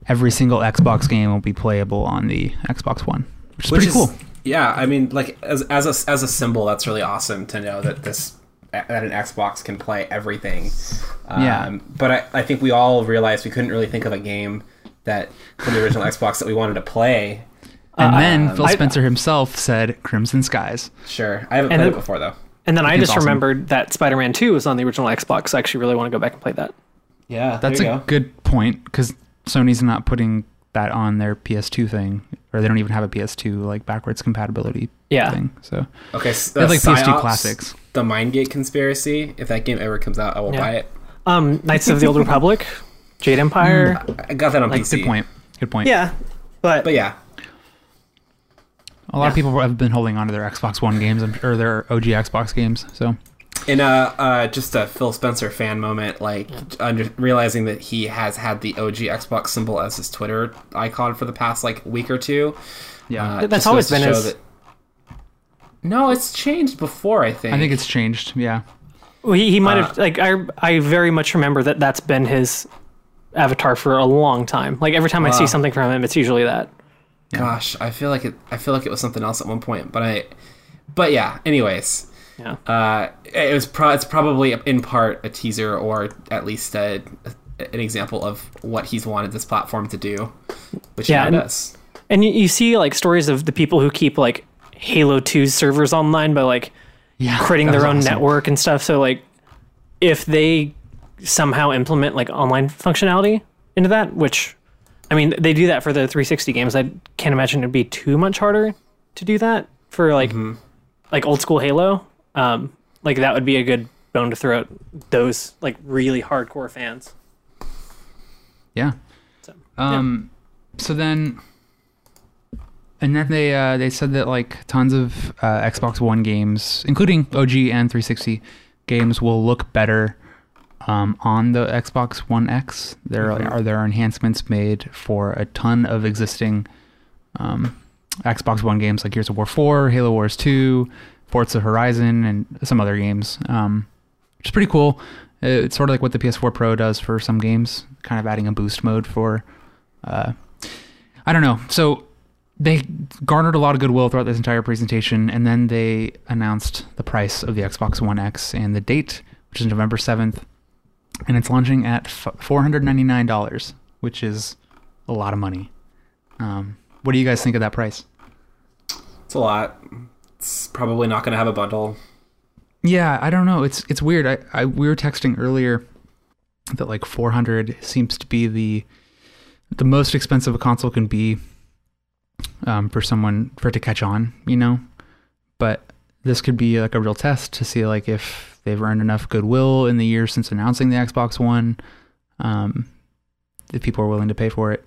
every 0.07 0.31
single 0.31 0.59
Xbox 0.59 1.07
game 1.07 1.31
will 1.31 1.39
be 1.41 1.53
playable 1.53 2.03
on 2.05 2.27
the 2.27 2.49
Xbox 2.69 3.01
One, 3.01 3.25
which 3.57 3.65
is 3.65 3.71
pretty 3.71 3.91
cool. 3.91 4.11
Yeah, 4.43 4.73
I 4.75 4.87
mean, 4.87 5.09
like 5.09 5.37
as 5.43 5.61
as 5.63 5.85
a 5.85 6.09
as 6.09 6.23
a 6.23 6.27
symbol, 6.27 6.65
that's 6.65 6.87
really 6.87 7.03
awesome 7.03 7.45
to 7.47 7.59
know 7.59 7.81
that 7.81 8.01
this 8.03 8.33
that 8.71 8.89
an 9.03 9.11
Xbox 9.11 9.63
can 9.63 9.77
play 9.77 10.07
everything. 10.09 10.71
Um, 11.27 11.43
Yeah. 11.43 11.77
But 11.97 12.11
I, 12.11 12.23
I 12.33 12.41
think 12.41 12.61
we 12.61 12.71
all 12.71 13.03
realized 13.03 13.43
we 13.45 13.51
couldn't 13.51 13.69
really 13.69 13.85
think 13.85 14.05
of 14.05 14.13
a 14.13 14.17
game 14.17 14.63
that 15.03 15.29
from 15.57 15.73
the 15.73 15.83
original 15.83 16.03
Xbox 16.05 16.39
that 16.39 16.47
we 16.47 16.53
wanted 16.53 16.75
to 16.75 16.81
play. 16.81 17.43
And 17.97 18.15
Uh, 18.15 18.19
then 18.19 18.55
Phil 18.55 18.65
I- 18.65 18.71
Spencer 18.73 19.03
himself 19.03 19.57
said 19.57 20.01
Crimson 20.03 20.41
Skies. 20.41 20.89
Sure, 21.05 21.45
I 21.51 21.57
haven't 21.57 21.73
And 21.73 21.79
played 21.81 21.87
it 21.89 21.91
then- 21.91 21.99
before 21.99 22.17
though. 22.19 22.33
And 22.67 22.77
then 22.77 22.85
I 22.85 22.97
just 22.97 23.11
awesome. 23.11 23.23
remembered 23.23 23.67
that 23.69 23.91
Spider-Man 23.93 24.33
2 24.33 24.53
was 24.53 24.67
on 24.67 24.77
the 24.77 24.83
original 24.83 25.07
Xbox. 25.07 25.49
So 25.49 25.57
I 25.57 25.59
actually 25.59 25.81
really 25.81 25.95
want 25.95 26.11
to 26.11 26.15
go 26.15 26.19
back 26.19 26.33
and 26.33 26.41
play 26.41 26.51
that. 26.53 26.73
Yeah, 27.27 27.57
That's 27.57 27.79
a 27.79 28.03
good 28.07 28.43
point 28.43 28.83
because 28.83 29.13
Sony's 29.45 29.81
not 29.81 30.05
putting 30.05 30.43
that 30.73 30.91
on 30.91 31.17
their 31.17 31.35
PS2 31.35 31.89
thing, 31.89 32.21
or 32.53 32.61
they 32.61 32.67
don't 32.67 32.77
even 32.77 32.91
have 32.91 33.03
a 33.03 33.07
PS2 33.07 33.65
like 33.65 33.85
backwards 33.85 34.21
compatibility 34.21 34.89
Yeah. 35.09 35.31
thing. 35.31 35.49
So 35.61 35.85
Okay, 36.13 36.33
so, 36.33 36.53
they 36.53 36.61
have 36.61 36.69
uh, 36.69 36.73
like 36.73 36.81
PS2 36.81 37.19
classics. 37.19 37.73
The 37.93 38.03
Mindgate 38.03 38.49
Conspiracy. 38.49 39.33
If 39.37 39.47
that 39.47 39.65
game 39.65 39.79
ever 39.79 39.97
comes 39.97 40.19
out, 40.19 40.35
I 40.37 40.41
will 40.41 40.53
Yeah. 40.53 40.59
buy 40.59 40.71
it. 40.75 40.91
Um, 41.25 41.59
Knights 41.63 41.87
of 41.89 41.99
the 41.99 42.07
Old 42.07 42.17
Republic, 42.25 42.65
Jade 43.21 43.39
Empire. 43.39 44.03
I 44.29 44.33
got 44.33 44.51
that 44.53 44.61
on 44.63 44.69
Like, 44.69 44.81
PC. 44.81 44.97
Good 44.97 45.05
point. 45.05 45.25
Good 45.59 45.71
point. 45.71 45.87
Yeah, 45.87 46.11
but, 46.61 46.83
But 46.83 46.93
yeah, 46.93 47.13
A 49.13 49.19
lot 49.19 49.27
of 49.27 49.35
people 49.35 49.59
have 49.59 49.77
been 49.77 49.91
holding 49.91 50.17
on 50.17 50.27
to 50.27 50.33
their 50.33 50.49
Xbox 50.49 50.81
One 50.81 50.99
games 50.99 51.21
or 51.43 51.57
their 51.57 51.85
OG 51.91 52.03
Xbox 52.03 52.55
games. 52.55 52.85
So 52.93 53.15
in 53.67 53.79
a 53.81 53.83
uh, 54.17 54.47
just 54.47 54.73
a 54.73 54.87
Phil 54.87 55.11
Spencer 55.13 55.49
fan 55.49 55.79
moment, 55.79 56.21
like 56.21 56.49
under, 56.79 57.09
realizing 57.17 57.65
that 57.65 57.81
he 57.81 58.05
has 58.07 58.37
had 58.37 58.61
the 58.61 58.73
OG 58.77 58.95
Xbox 58.95 59.47
symbol 59.47 59.81
as 59.81 59.97
his 59.97 60.09
Twitter 60.09 60.53
icon 60.73 61.13
for 61.13 61.25
the 61.25 61.33
past 61.33 61.63
like 61.63 61.85
week 61.85 62.09
or 62.09 62.17
two. 62.17 62.55
yeah, 63.09 63.39
Uh, 63.39 63.47
That's 63.47 63.67
always 63.67 63.89
been 63.89 64.01
his- 64.01 64.23
that- 64.33 64.37
No, 65.83 66.09
it's 66.11 66.31
changed 66.33 66.77
before. 66.77 67.23
I 67.25 67.33
think. 67.33 67.53
I 67.53 67.57
think 67.57 67.73
it's 67.73 67.85
changed. 67.87 68.33
Yeah. 68.35 68.61
he, 69.25 69.51
he 69.51 69.59
might 69.59 69.77
Uh, 69.77 69.87
have 69.87 69.97
like 69.97 70.19
I 70.19 70.35
I 70.59 70.79
very 70.79 71.11
much 71.11 71.33
remember 71.33 71.63
that 71.63 71.79
that's 71.79 71.99
been 71.99 72.25
his 72.25 72.67
avatar 73.35 73.75
for 73.75 73.97
a 73.97 74.05
long 74.05 74.45
time. 74.45 74.77
Like 74.79 74.93
every 74.93 75.09
time 75.09 75.25
I 75.25 75.31
see 75.31 75.47
something 75.47 75.71
from 75.71 75.91
him, 75.91 76.03
it's 76.03 76.15
usually 76.15 76.43
that. 76.43 76.69
Gosh, 77.33 77.75
I 77.79 77.91
feel 77.91 78.09
like 78.09 78.25
it. 78.25 78.33
I 78.51 78.57
feel 78.57 78.73
like 78.73 78.85
it 78.85 78.89
was 78.89 78.99
something 78.99 79.23
else 79.23 79.41
at 79.41 79.47
one 79.47 79.59
point, 79.61 79.91
but 79.91 80.03
I. 80.03 80.25
But 80.93 81.11
yeah. 81.13 81.39
Anyways, 81.45 82.07
Yeah. 82.37 82.57
uh, 82.67 83.09
it 83.23 83.53
was. 83.53 83.65
Pro- 83.65 83.91
it's 83.91 84.05
probably 84.05 84.53
in 84.65 84.81
part 84.81 85.21
a 85.23 85.29
teaser, 85.29 85.77
or 85.77 86.09
at 86.29 86.45
least 86.45 86.75
a, 86.75 87.01
an 87.59 87.79
example 87.79 88.23
of 88.25 88.41
what 88.63 88.85
he's 88.85 89.05
wanted 89.05 89.31
this 89.31 89.45
platform 89.45 89.87
to 89.89 89.97
do, 89.97 90.31
which 90.95 91.09
Yeah, 91.09 91.21
yeah, 91.21 91.27
and- 91.27 91.35
does. 91.37 91.77
And 92.09 92.25
you, 92.25 92.31
you 92.31 92.49
see 92.49 92.77
like 92.77 92.93
stories 92.93 93.29
of 93.29 93.45
the 93.45 93.53
people 93.53 93.79
who 93.79 93.89
keep 93.89 94.17
like 94.17 94.45
Halo 94.75 95.21
2's 95.21 95.53
servers 95.53 95.93
online 95.93 96.33
by 96.33 96.41
like 96.41 96.73
Yeah. 97.19 97.37
creating 97.39 97.71
their 97.71 97.87
own 97.87 97.99
awesome. 97.99 98.11
network 98.13 98.49
and 98.49 98.59
stuff. 98.59 98.83
So 98.83 98.99
like 98.99 99.23
if 100.01 100.25
they 100.25 100.73
somehow 101.23 101.71
implement 101.71 102.13
like 102.15 102.29
online 102.29 102.67
functionality 102.67 103.41
into 103.77 103.87
that, 103.87 104.13
which 104.13 104.57
I 105.11 105.13
mean 105.13 105.35
they 105.37 105.53
do 105.53 105.67
that 105.67 105.83
for 105.83 105.93
the 105.93 106.07
360 106.07 106.53
games, 106.53 106.75
I 106.75 106.89
can't 107.17 107.33
imagine 107.33 107.59
it'd 107.61 107.71
be 107.71 107.83
too 107.83 108.17
much 108.17 108.39
harder 108.39 108.73
to 109.15 109.25
do 109.25 109.37
that 109.37 109.67
for 109.89 110.13
like 110.15 110.31
Mm-hmm. 110.31 110.53
like 111.11 111.25
old 111.25 111.41
school 111.41 111.59
Halo. 111.59 112.07
Um, 112.33 112.71
like 113.03 113.17
that 113.17 113.33
would 113.35 113.45
be 113.45 113.57
a 113.57 113.63
good 113.63 113.87
bone 114.13 114.29
to 114.29 114.35
throw 114.35 114.61
at 114.61 114.67
those 115.09 115.53
like 115.61 115.77
really 115.83 116.21
hardcore 116.21 116.71
fans. 116.71 117.13
Yeah. 118.73 118.93
So, 119.41 119.53
Um. 119.77 120.29
So 120.77 120.93
then, 120.93 121.39
and 123.01 123.13
then 123.15 123.27
they 123.27 123.53
uh, 123.53 123.75
they 123.77 123.89
said 123.89 124.13
that 124.13 124.27
like 124.29 124.65
tons 124.67 124.93
of 124.93 125.31
uh, 125.41 125.61
Xbox 125.61 125.99
One 125.99 126.23
games, 126.23 126.85
including 126.87 127.27
OG 127.33 127.51
and 127.51 127.91
360 127.91 128.41
games, 128.87 129.21
will 129.21 129.43
look 129.45 129.73
better 129.73 130.15
um, 130.87 131.17
on 131.21 131.51
the 131.53 131.65
Xbox 131.67 132.19
One 132.19 132.49
X. 132.49 132.95
There 133.05 133.27
Mhm. 133.29 133.51
are 133.51 133.61
there 133.61 133.77
are 133.77 133.85
enhancements 133.85 134.49
made 134.49 134.89
for 134.91 135.33
a 135.33 135.45
ton 135.45 135.85
of 135.85 136.05
existing 136.05 136.65
um, 137.39 137.75
Xbox 138.25 138.61
One 138.63 138.77
games 138.79 139.03
like 139.03 139.13
Gears 139.13 139.29
of 139.29 139.37
War 139.37 139.45
4, 139.45 139.89
Halo 139.89 140.11
Wars 140.11 140.35
2, 140.35 140.87
Forza 141.27 141.61
Horizon, 141.61 142.25
and 142.25 142.45
some 142.63 142.81
other 142.81 142.97
games, 142.97 143.39
um, 143.47 143.85
which 144.37 144.47
is 144.47 144.51
pretty 144.51 144.69
cool. 144.69 144.99
Uh, 145.43 145.47
It's 145.47 145.75
sort 145.77 145.89
of 145.89 145.93
like 145.93 146.01
what 146.01 146.11
the 146.11 146.19
PS4 146.19 146.51
Pro 146.53 146.75
does 146.75 146.99
for 146.99 147.19
some 147.19 147.37
games, 147.39 147.85
kind 148.03 148.19
of 148.19 148.27
adding 148.27 148.47
a 148.47 148.51
boost 148.51 148.83
mode 148.83 149.07
for. 149.07 149.43
Uh, 150.03 150.33
I 151.25 151.31
don't 151.33 151.41
know. 151.41 151.59
So 151.69 152.03
they 152.59 152.83
garnered 153.25 153.55
a 153.55 153.59
lot 153.59 153.73
of 153.75 153.79
goodwill 153.81 154.09
throughout 154.09 154.25
this 154.25 154.37
entire 154.37 154.61
presentation, 154.61 155.29
and 155.29 155.47
then 155.47 155.67
they 155.67 156.11
announced 156.27 156.85
the 156.97 157.03
price 157.03 157.43
of 157.43 157.55
the 157.55 157.61
Xbox 157.61 158.01
One 158.01 158.19
X 158.19 158.53
and 158.53 158.75
the 158.75 158.81
date, 158.81 159.21
which 159.51 159.61
is 159.61 159.67
November 159.67 159.97
7th, 159.97 160.43
and 161.27 161.37
it's 161.37 161.49
launching 161.49 161.85
at 161.85 162.05
$499, 162.05 163.73
which 163.99 164.23
is 164.23 164.55
a 165.07 165.13
lot 165.13 165.33
of 165.33 165.39
money. 165.39 165.71
Um, 166.39 166.77
what 167.03 167.13
do 167.13 167.19
you 167.19 167.25
guys 167.25 167.43
think 167.43 167.55
of 167.55 167.59
that 167.59 167.71
price? 167.71 168.05
It's 169.25 169.33
a 169.33 169.39
lot. 169.39 169.81
It's 170.37 170.67
probably 170.67 171.07
not 171.07 171.23
going 171.23 171.31
to 171.31 171.37
have 171.37 171.47
a 171.47 171.53
bundle. 171.53 171.97
Yeah, 172.83 173.19
I 173.21 173.29
don't 173.29 173.45
know. 173.45 173.63
It's 173.63 173.83
it's 173.89 174.01
weird. 174.01 174.25
I, 174.25 174.39
I 174.53 174.65
we 174.65 174.87
were 174.87 174.95
texting 174.95 175.37
earlier 175.37 175.85
that 176.73 176.89
like 176.89 177.05
400 177.05 177.77
seems 177.81 178.17
to 178.17 178.25
be 178.25 178.47
the 178.47 178.83
the 179.75 179.85
most 179.85 180.15
expensive 180.15 180.55
a 180.55 180.57
console 180.57 180.89
can 180.89 181.07
be 181.07 181.37
um, 182.65 182.89
for 182.89 183.01
someone 183.01 183.51
for 183.57 183.69
it 183.69 183.73
to 183.73 183.79
catch 183.79 184.01
on, 184.01 184.33
you 184.45 184.57
know. 184.57 184.79
But 185.59 185.93
this 186.23 186.41
could 186.41 186.57
be 186.57 186.81
like 186.81 186.95
a 186.95 186.99
real 186.99 187.15
test 187.15 187.53
to 187.53 187.65
see 187.65 187.85
like 187.85 188.09
if 188.09 188.50
they've 188.63 188.81
earned 188.81 189.01
enough 189.01 189.27
goodwill 189.29 189.85
in 189.87 189.97
the 189.97 190.05
years 190.05 190.33
since 190.33 190.51
announcing 190.51 190.89
the 190.89 190.95
Xbox 190.95 191.39
One, 191.39 191.77
um, 192.39 192.87
if 193.73 193.81
people 193.81 194.03
are 194.03 194.07
willing 194.07 194.27
to 194.27 194.35
pay 194.35 194.49
for 194.49 194.71
it. 194.71 194.83